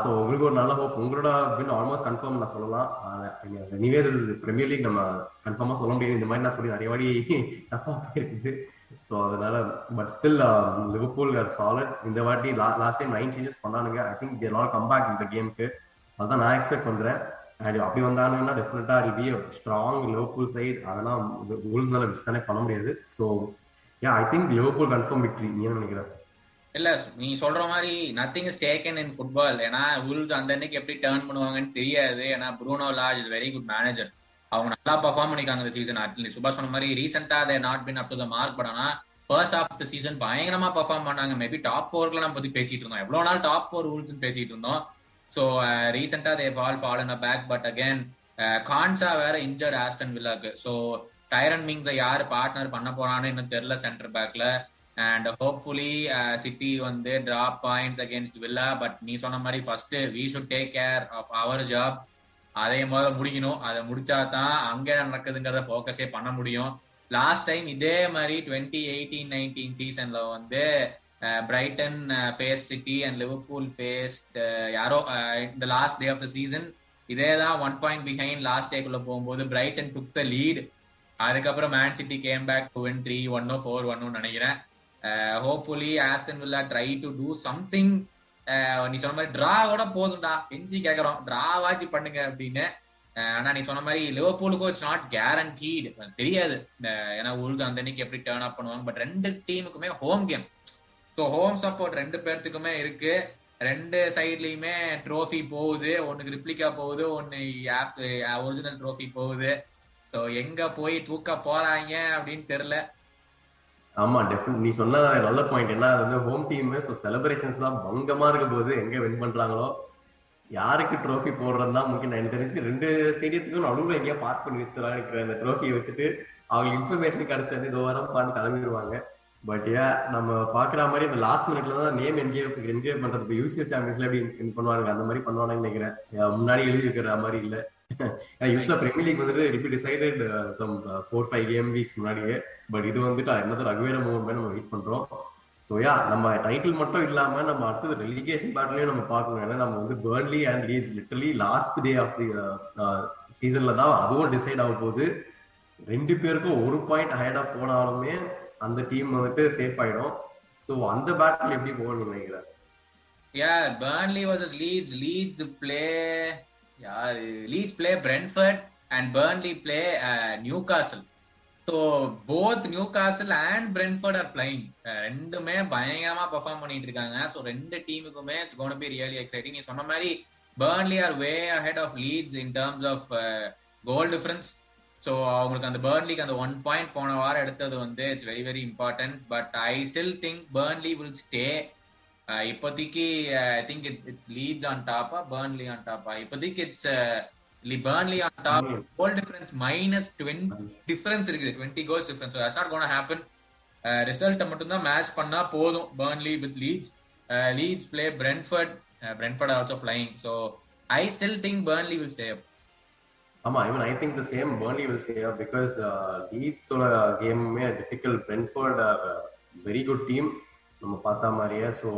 ஸோ 0.00 0.08
uh, 0.08 0.16
உங்களுக்கு 0.22 0.46
ஒரு 0.46 0.56
நல்ல 0.58 0.72
ஹோப் 0.78 0.96
உங்களோட 1.02 1.28
வின் 1.58 1.70
ஆல்மோஸ்ட் 1.76 2.06
கன்ஃபார்ம் 2.06 2.40
நான் 2.40 2.52
சொல்லலாம். 2.54 2.88
Anyway 3.76 4.00
this 4.06 4.16
is 4.18 4.40
Premier 4.42 4.68
League 4.70 4.84
நம்ம 4.86 5.02
கன்ஃபார்மாக 5.44 5.78
சொல்ல 5.80 5.92
முடியாது. 5.94 6.16
இந்த 6.18 6.26
மாதிரி 6.30 6.44
நான் 6.46 6.56
சொல்லி 6.56 6.74
நிறைய 6.74 6.88
வாடி 6.92 7.06
தப்பாக 7.70 7.94
போயிருக்குது. 8.02 8.52
ஸோ 9.06 9.14
அதனால 9.26 9.54
but 9.98 10.10
still 10.14 10.42
Liverpool 10.94 11.32
are 11.42 11.50
solid 11.58 11.94
இந்த 12.10 12.22
வாட்டி 12.28 12.52
last 12.82 13.00
time 13.02 13.16
nine 13.18 13.34
changes 13.36 13.62
பண்ணானுங்க. 13.64 14.00
I 14.10 14.14
think 14.20 14.36
they're 14.42 14.58
all 14.60 14.72
come 14.76 14.90
back 14.92 15.10
இந்த 15.14 15.26
கேமுக்கு 15.32 15.68
அதான் 16.18 16.42
நான் 16.42 16.56
எக்ஸ்பெக்ட் 16.58 16.88
பண்ணுறேன் 16.90 17.18
அண்ட் 17.60 17.78
அப்படி 17.84 18.02
வந்தாங்கன்னா 18.06 18.54
டெஃபினட்டா 18.58 18.96
it 19.06 19.16
be 19.20 19.26
strong 19.58 20.00
Liverpool 20.12 20.50
side 20.54 20.80
அதெல்லாம் 20.90 21.22
ரூல்ஸ்னால 21.72 22.08
மிஸ் 22.10 22.28
தானே 22.28 22.42
பண்ண 22.48 22.58
முடியாது. 22.64 22.90
So 23.16 23.24
yeah 24.02 24.12
I 24.20 24.24
think 24.32 24.52
Liverpool 24.58 24.92
confirm 24.94 25.24
victory 25.26 25.48
நீ 25.56 25.62
என்ன 25.68 25.78
நினைக்கிற? 25.80 26.02
இல்ல 26.74 26.88
நீ 27.22 27.28
சொல்ற 27.42 27.60
மாதிரி 27.72 27.92
nothing 28.18 28.48
is 28.50 28.62
taken 28.64 28.98
in 29.02 29.12
football 29.16 29.58
ஏன்னா 29.66 29.82
ரூல்ஸ் 30.06 30.34
அந்த 30.38 30.52
அன்னைக்கு 30.56 30.78
எப்படி 30.80 30.96
டேர்ன் 31.04 31.26
பண்ணுவாங்கன்னு 31.28 31.72
தெரியாது. 31.78 32.24
ஏன்னா 32.36 32.48
Bruno 32.60 32.88
Lage 33.00 33.20
is 33.22 33.32
very 33.36 33.48
good 33.54 33.70
manager 33.74 34.10
அவங்க 34.52 34.70
நல்லா 34.74 34.94
பர்ஃபார்ம் 35.04 35.30
பண்ணிருக்காங்க 35.30 35.64
இந்த 35.64 35.74
சீசன் 35.76 36.00
அட்லீஸ்ட் 36.02 36.36
சுபாஷ் 36.38 36.58
சொன்ன 36.58 36.72
மாதிரி 36.74 36.88
ரீசெண்டா 36.98 37.38
they 37.50 37.56
not 37.68 37.86
been 37.86 38.00
up 38.02 38.10
to 38.12 38.18
the 38.22 38.26
mark 38.34 38.58
but 38.58 38.70
ஆனா 38.72 38.86
ஃபர்ஸ்ட் 39.28 39.56
ஆஃப் 39.60 39.78
த 39.80 39.86
சீசன் 39.92 40.18
பயங்கரமா 40.24 40.68
பர்ஃபார்ம் 40.76 41.08
பண்ணாங்க. 41.08 41.34
மேபி 41.40 41.58
டாப் 41.68 41.88
ஃபோர்க்குலாம் 41.92 42.24
நம்ம 42.24 42.36
பத்தி 42.38 42.52
பேசிட்டு 42.58 42.82
இருந்தோம். 42.84 43.02
எவ்வளவு 43.04 43.26
நாள் 43.28 43.40
டாப் 43.48 43.66
ஃபோர் 43.70 43.88
ரூல்ஸ் 43.92 44.22
பேசிட்டு 44.24 44.52
இருந்தோம். 44.54 44.82
ஸோ 45.36 45.44
ரீசெண்டாக 45.96 46.36
they 46.36 46.46
fall 46.56 46.80
fall 46.82 47.02
a 47.08 47.18
back 47.24 47.44
but 47.48 47.66
again 47.70 48.00
Konsa 48.70 49.10
வேற 49.20 49.36
இன்ஜர்ட் 49.48 49.78
ஆஸ்டன் 49.82 50.14
வில்லாக்கு 50.16 50.50
ஸோ 50.64 50.72
டைரன் 51.28 51.66
மிங்ஸை 51.68 51.94
யார் 51.96 52.22
பார்ட்னர் 52.32 52.74
பண்ண 52.74 52.88
போறான்னு 52.98 53.30
இன்னும் 53.32 53.52
தெரியல 53.54 53.76
சென்டர் 53.84 54.12
பேக்ல 54.16 54.44
அண்ட் 55.06 55.28
ஹோப்ஃபுல்லி 55.40 55.92
சிட்டி 56.44 56.70
வந்து 56.80 57.14
drop 57.26 57.58
points 57.64 58.02
against 58.04 58.38
Villa 58.44 58.68
but 58.82 58.98
நீ 59.06 59.14
சொன்ன 59.24 59.40
மாதிரி 59.46 59.60
first 59.66 59.96
we 60.14 60.24
should 60.34 60.52
take 60.54 60.70
care 60.76 61.04
of 61.18 61.32
our 61.42 61.64
job 61.72 61.98
அதே 62.54 62.78
முதல்ல 62.84 63.08
முடிக்கணும். 63.16 63.58
அதை 63.60 63.80
முடிச்சா 63.88 64.18
தான் 64.34 64.54
அங்கே 64.68 64.94
நடக்குதுங்கிறத 65.02 65.62
ஃபோக்கஸே 65.66 66.06
பண்ண 66.14 66.28
முடியும். 66.30 66.70
லாஸ்ட் 67.10 67.48
டைம் 67.48 67.66
இதே 67.74 67.96
மாதிரி 68.14 68.36
டுவெண்ட்டி 68.46 68.80
எயிட்டீன் 68.92 69.32
நைன்டீன் 69.34 69.76
சீசன்ல 69.80 70.20
வந்து 70.30 70.62
Brighton 71.48 71.98
face 72.38 72.66
City 72.70 72.96
and 73.06 73.18
Liverpool 73.22 73.68
face 73.74 74.18
யாரோ 74.76 74.98
இந்த 75.46 75.66
last 75.74 76.00
day 76.02 76.08
of 76.14 76.22
the 76.24 76.28
season 76.36 76.66
இதே 77.08 77.30
தான் 77.42 77.60
ஒன் 77.66 77.76
பாயிண்ட் 77.82 78.06
பிஹைண்ட் 78.08 78.42
லாஸ்ட் 78.48 78.72
டேக்குள்ள 78.74 79.00
போகும்போது 79.08 79.42
பிரைட்டன் 79.52 79.92
டுக் 79.96 80.14
த 80.18 80.24
லீட் 80.34 80.60
அதுக்கப்புறம் 81.18 81.74
Man 81.76 81.96
City 81.98 82.16
came 82.26 82.48
back 82.50 82.72
two 82.74 82.80
and 82.90 83.02
three 83.06 83.18
ஒன்னோ 83.36 83.56
ஃபோர் 83.64 83.90
ஒன்னு 83.92 84.16
நினைக்கிறேன். 84.18 84.56
Hopefully 85.44 85.92
Aston 86.10 86.42
Villa 86.42 86.60
try 86.72 86.88
to 87.04 87.10
do 87.20 87.28
something 87.46 87.94
நீ 88.90 88.96
சொன்ன 89.04 89.16
மாதிரி 89.18 89.32
டிராவோட 89.36 89.84
போதும்டா. 89.98 90.34
எஞ்சி 90.56 90.78
கேட்குறோம் 90.86 91.22
டிராவாச்சு 91.28 91.86
பண்ணுங்க 91.94 92.20
அப்படின்னு. 92.30 92.66
Uh, 93.16 93.30
ஆனா 93.36 93.50
நீ 93.56 93.60
சொன்ன 93.68 93.82
மாதிரி 93.84 94.02
லிவர்பூலுக்கும் 94.16 94.70
இட்ஸ் 94.70 94.86
நாட் 94.86 95.04
கேரண்டீடு 95.14 95.90
தெரியாது. 96.18 96.56
Uh, 96.88 97.08
ஏன்னா 97.18 97.30
உள்ஸ் 97.42 97.64
அந்த 97.66 97.80
அன்னைக்கு 97.82 98.02
எப்படி 98.04 98.20
டேர்ன் 98.26 98.44
அப் 98.46 98.58
பண்ணுவாங்க. 98.58 98.84
பட் 98.88 99.00
ரெண்டு 99.04 99.28
டீமுக்குமே 99.46 99.90
home 100.02 100.24
game 100.30 100.44
so 101.18 101.24
home 101.34 101.54
support 101.62 101.94
ரெண்டு 102.00 102.18
பேர்த்துக்குமே 102.24 102.72
இருக்கு. 102.80 103.12
ரெண்டு 103.68 103.98
சைட்லயுமே 104.16 104.72
ட்ரோஃபி 105.06 105.38
போகுது. 105.52 105.92
ஒன்னுக்கு 106.08 106.34
ரிப்ளிகா 106.34 106.68
போகுது 106.80 107.04
ஒன்னு 107.18 107.38
ஒரிஜினல் 108.46 108.76
ட்ரோஃபி 108.82 109.06
போகுது. 109.14 109.52
ஸோ 110.12 110.18
எங்க 110.40 110.60
போய் 110.80 110.96
தூக்க 111.08 111.36
போறாங்க 111.46 111.94
அப்படின்னு 112.16 112.44
தெரியல. 112.52 112.76
ஆமா 113.96 114.20
டெஃபினட் 114.30 114.62
நீ 114.66 114.70
சொன்ன 114.80 115.02
நல்ல 115.26 115.40
பாயிண்ட் 115.50 115.74
என்ன 115.76 115.90
அது 115.94 116.04
வந்து 116.04 116.20
ஹோம் 116.26 116.46
டீம் 116.50 116.70
ஸோ 116.88 116.94
செலிப்ரேஷன்ஸ் 117.04 117.64
தான் 117.64 117.80
பங்கமா 117.86 118.28
இருக்க 118.32 118.46
போது 118.54 118.72
எங்க 118.82 118.96
வின் 119.04 119.20
பண்றாங்களோ? 119.24 119.68
யாருக்கு 120.50 120.96
ட்ரோஃபி 121.04 121.30
போடுறது 121.42 121.76
தான் 121.78 121.90
முக்கியம். 121.92 122.16
எனக்கு 122.18 122.36
தெரிஞ்சு 122.36 122.68
ரெண்டு 122.70 122.88
ஸ்டேடியத்துக்கும் 123.16 123.68
நடுவில் 123.68 123.98
எங்கேயா 124.00 124.18
பார்க் 124.24 124.44
பண்ணி 124.46 124.64
வச்சுலாம் 124.64 124.96
இருக்கிற 124.98 125.22
அந்த 125.26 125.36
ட்ரோஃபியை 125.42 125.74
வச்சுட்டு 125.76 126.06
அவங்களுக்கு 126.50 126.78
இன்ஃபர்மேஷன் 126.80 127.30
கிடைச்சது 127.32 127.70
இதோ 127.72 127.82
வாரம் 127.86 128.12
பாட்டு 128.16 128.38
கிளம்பிடுவாங்க 128.38 128.96
பட் 129.44 129.66
ஏ 129.74 129.84
நம்ம 130.14 130.38
பாக்குற 130.56 130.80
மாதிரி 130.92 131.04
இந்த 131.08 131.18
லாஸ்ட் 131.26 131.48
மினிட்ல 131.50 131.74
தான் 131.78 131.98
நேம் 132.00 132.18
என்கேவ் 132.22 132.68
என்கேவ் 132.72 133.02
பண்றது 133.04 133.24
இப்போ 133.24 133.36
யூசிஎல் 133.40 133.70
சாம்பியன்ஸ்ல 133.72 134.06
எப்படி 134.08 134.50
பண்ணுவாங்க 134.58 134.94
அந்த 134.94 135.06
மாதிரி 135.08 135.22
பண்ணுவாங்கன்னு 135.26 135.62
நினைக்கிறேன். 135.62 135.94
முன்னாடி 136.38 136.62
எழுதி 136.70 136.86
வைக்கிற 136.88 137.16
மாதிரி 137.24 137.40
இல்லை. 137.46 137.62
யூஸ்வலா 138.52 138.76
பிரீமியர் 138.80 139.06
லீக் 139.06 139.20
வந்துட்டு 139.22 139.44
repeat 139.54 139.74
decided 139.74 140.22
some 140.58 140.72
four 141.08 141.28
five 141.30 141.44
game 141.52 141.68
weeks 141.76 141.96
முன்னாடியே. 141.98 142.36
பட் 142.72 142.86
இது 142.90 142.98
வந்துட்டு 143.04 143.32
என்னது 143.42 143.68
ரகுவேர 143.68 143.98
மூவ்மெண்ட் 144.06 144.38
நம்ம 144.38 144.50
வெயிட் 144.54 144.72
பண்றோம். 144.72 145.04
ஸோ 145.66 145.74
யா 145.84 145.92
நம்ம 146.12 146.32
டைட்டில் 146.46 146.80
மட்டும் 146.80 147.04
இல்லாம 147.08 147.42
நம்ம 147.50 147.62
அடுத்தது 147.68 147.94
ரெலிகேஷன் 148.02 148.52
பேட்டிலையும் 148.56 148.90
நம்ம 148.92 149.04
பார்க்கணும். 149.12 149.42
ஏன்னா 149.44 149.56
நம்ம 149.62 149.76
வந்து 149.82 149.96
Burnley 150.06 150.40
and 150.50 150.66
Leeds 150.70 150.92
literally 150.98 151.30
last 151.44 151.78
day 151.86 151.92
of 152.02 152.18
the 152.18 152.26
சீசன்ல 153.38 153.74
தான் 153.80 153.94
அதுவும் 154.02 154.32
டிசைட் 154.36 154.62
ஆக 154.64 154.74
போகுது. 154.82 155.06
ரெண்டு 155.92 156.14
பேருக்கும் 156.24 156.60
ஒரு 156.66 156.76
பாயிண்ட் 156.90 157.16
ஹைடா 157.22 157.44
போனாலுமே 157.54 158.14
அந்த 158.60 158.80
டீம் 158.90 159.16
வந்துட்டு 159.16 159.42
சேஃப் 159.58 159.80
ஆயிடும். 159.84 160.12
ஸோ 160.66 160.72
அந்த 160.92 161.10
பேட்டில் 161.20 161.56
எப்படி 161.56 161.72
போகணும்னு 161.80 162.12
நினைக்கிறேன் 162.12 162.46
yeah 163.34 163.54
Burnley 163.82 164.22
versus 164.28 164.56
Leeds 164.62 164.94
Leeds 165.02 165.44
play 165.62 165.82
யார்? 166.78 167.18
Leeds 167.52 167.76
play 167.80 167.90
Brentford 168.06 168.62
and 168.96 169.08
Burnley 169.16 169.52
play 169.64 169.80
Newcastle 170.70 171.04
so 171.68 171.76
both 172.28 172.66
Newcastle 172.96 173.32
and 173.46 173.68
Brentford 173.76 174.18
are 174.20 174.30
flying 174.34 174.62
ரெண்டுமே 175.06 175.56
பயங்கரமா 175.74 176.24
பெர்ஃபார்ம் 176.34 176.62
பண்ணிட்டு 176.62 176.88
இருக்காங்க. 176.88 177.18
ஸோ 177.34 177.38
ரெண்டு 177.50 177.76
டீமுக்குமே 177.88 178.36
it's 178.42 178.58
gonna 178.60 178.80
be 178.82 178.88
really 178.94 179.18
exciting 179.22 179.56
நீ 179.58 179.64
சொன்ன 179.70 179.86
மாதிரி 179.90 180.10
Burnley 180.56 180.98
are 181.06 181.16
way 181.24 181.32
ahead 181.56 181.80
of 181.84 181.96
Leeds 182.04 182.36
in 182.42 182.52
terms 182.58 182.86
of 182.92 183.08
goal 183.84 184.12
difference 184.14 184.48
so 185.06 185.12
அவங்களுக்கு 185.32 185.70
அந்த 185.70 185.80
பேர்ன்லிக்கு 185.84 186.24
அந்த 186.24 186.36
ஒன் 186.44 186.54
பாயிண்ட் 186.64 186.94
போன 186.94 187.14
வாரம் 187.20 187.44
எடுத்தது 187.44 187.76
வந்து 187.82 188.04
it's 188.12 188.28
very 188.30 188.44
very 188.46 188.62
important 188.68 189.16
but 189.28 189.54
I 189.64 189.74
still 189.90 190.14
think 190.24 190.42
Burnley 190.56 190.92
will 191.00 191.16
stay 191.22 191.46
இப்போதைக்கு 192.48 193.06
I 193.52 193.62
think 193.66 193.86
it 193.90 194.04
it's 194.12 194.30
Leeds 194.36 194.68
on 194.70 194.82
டாப்பா 194.88 195.20
Burnley 195.32 195.66
on 195.74 195.84
டாப்பா 195.88 196.14
இப்போதைக்கு 196.22 196.62
it's 196.66 196.88
Burnley 197.84 198.18
on 198.24 198.42
top 198.42 198.66
goal 198.98 199.14
difference 199.16 199.52
minus 199.62 200.08
twenty 200.18 200.64
difference 200.90 201.28
இருக்குது. 201.30 201.54
Twenty 201.56 201.84
goals 201.88 202.08
difference 202.10 202.34
so 202.36 202.58
not 202.58 202.70
gonna 202.72 202.92
happen 202.92 203.22
ரிசல்ட்டை 204.08 204.46
மட்டும் 204.50 204.72
தான் 204.72 204.86
match 204.86 205.16
பண்ணா 205.16 205.40
போதும் 205.54 205.88
Burnley 205.98 206.34
with 206.44 206.58
Leeds 206.62 206.90
Leeds 207.58 207.88
play 207.90 208.04
Brentford 208.20 208.74
Brentford 209.18 209.54
also 209.56 209.76
flying 209.82 210.10
so 210.24 210.32
I 210.90 211.02
still 211.14 211.38
think 211.44 211.62
Burnley 211.68 211.96
will 212.00 212.14
stay 212.14 212.28
up 212.34 212.44
ஆமா 213.46 213.60
even 213.68 213.84
I 213.88 213.90
think 213.98 214.16
the 214.20 214.22
same 214.30 214.50
Burnley 214.60 214.84
will 214.88 215.02
stay 215.02 215.14
because 215.42 215.74
லீட்ஸோட 216.38 216.84
கேமுமே 217.20 217.66
difficult 217.80 218.22
Brentford 218.28 218.80
very 219.66 219.82
good 219.88 220.06
team 220.08 220.28
நம்ம 220.82 220.94
பார்த்த 221.04 221.30
மாதிரியே 221.36 221.68
so 221.80 221.88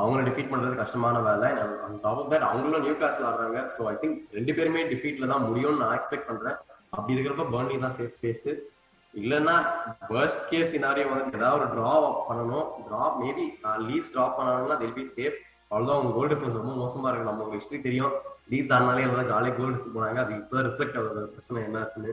அவங்கள 0.00 0.20
defeat 0.28 0.50
பண்றது 0.52 0.74
கஷ்டமான 0.80 1.16
வேலை. 1.26 1.48
அந்த 1.84 1.96
top 2.04 2.20
of 2.22 2.30
that 2.32 2.46
அவங்களும் 2.48 2.84
நியூ 2.86 2.94
காஸ்ல 3.02 3.26
ஆடுறாங்க. 3.30 3.60
ஸோ 3.74 3.80
ஐ 3.92 3.94
திங்க் 4.02 4.18
ரெண்டு 4.36 4.52
பேருமே 4.58 4.82
டிஃபீட்ல 4.92 5.28
தான் 5.32 5.44
முடியும்னு 5.48 5.82
நான் 5.82 5.94
எக்ஸ்பெக்ட் 5.98 6.28
பண்றேன். 6.30 6.56
அப்படி 6.96 7.14
இருக்கிறப்ப 7.16 7.46
பர்ன்லி 7.54 7.78
தான் 7.84 7.96
சேஃப் 7.98 8.16
பேஸ் 8.24 8.48
இல்லைன்னா 9.14 9.56
வேர்ஸ்ட் 10.14 10.42
கேஸ் 10.50 10.72
சினாரியோ 10.74 11.06
வந்து 11.12 11.38
ஏதாவது 11.40 11.58
ஒரு 11.60 11.68
ட்ரா 11.74 11.92
பண்ணணும். 12.28 12.66
ட்ரா 12.88 13.04
மேபி 13.22 13.46
லீட்ஸ் 13.88 14.12
ட்ரா 14.14 14.26
பண்ணாங்கன்னா 14.38 14.78
தில் 14.82 14.96
பி 14.98 15.06
சேஃப் 15.16 15.38
அவ்வளோதான் 15.70 15.96
அவங்க 15.98 16.12
கோல் 16.18 16.32
டிஃபரன்ஸ் 16.32 16.60
ரொம்ப 16.60 16.74
மோசமா 16.82 17.08
இருக்கு. 17.10 17.30
நம்ம 17.30 17.50
ஹிஸ்ட்ரி 17.56 17.80
தெரியும். 17.88 18.14
லீவ்ஸ் 18.52 18.72
ஆனாலே 18.76 19.04
எல்லாம் 19.06 19.28
ஜாலியாக 19.30 19.54
கோல் 19.58 19.70
அடிச்சு 19.72 19.90
போனாங்க. 19.96 20.18
அது 20.24 20.32
இப்போ 20.40 20.62
ரிஃப்ளெக்ட் 20.68 20.98
ஆகுது. 21.00 21.22
பிரச்சனை 21.34 21.62
என்னாச்சுன்னு. 21.68 22.12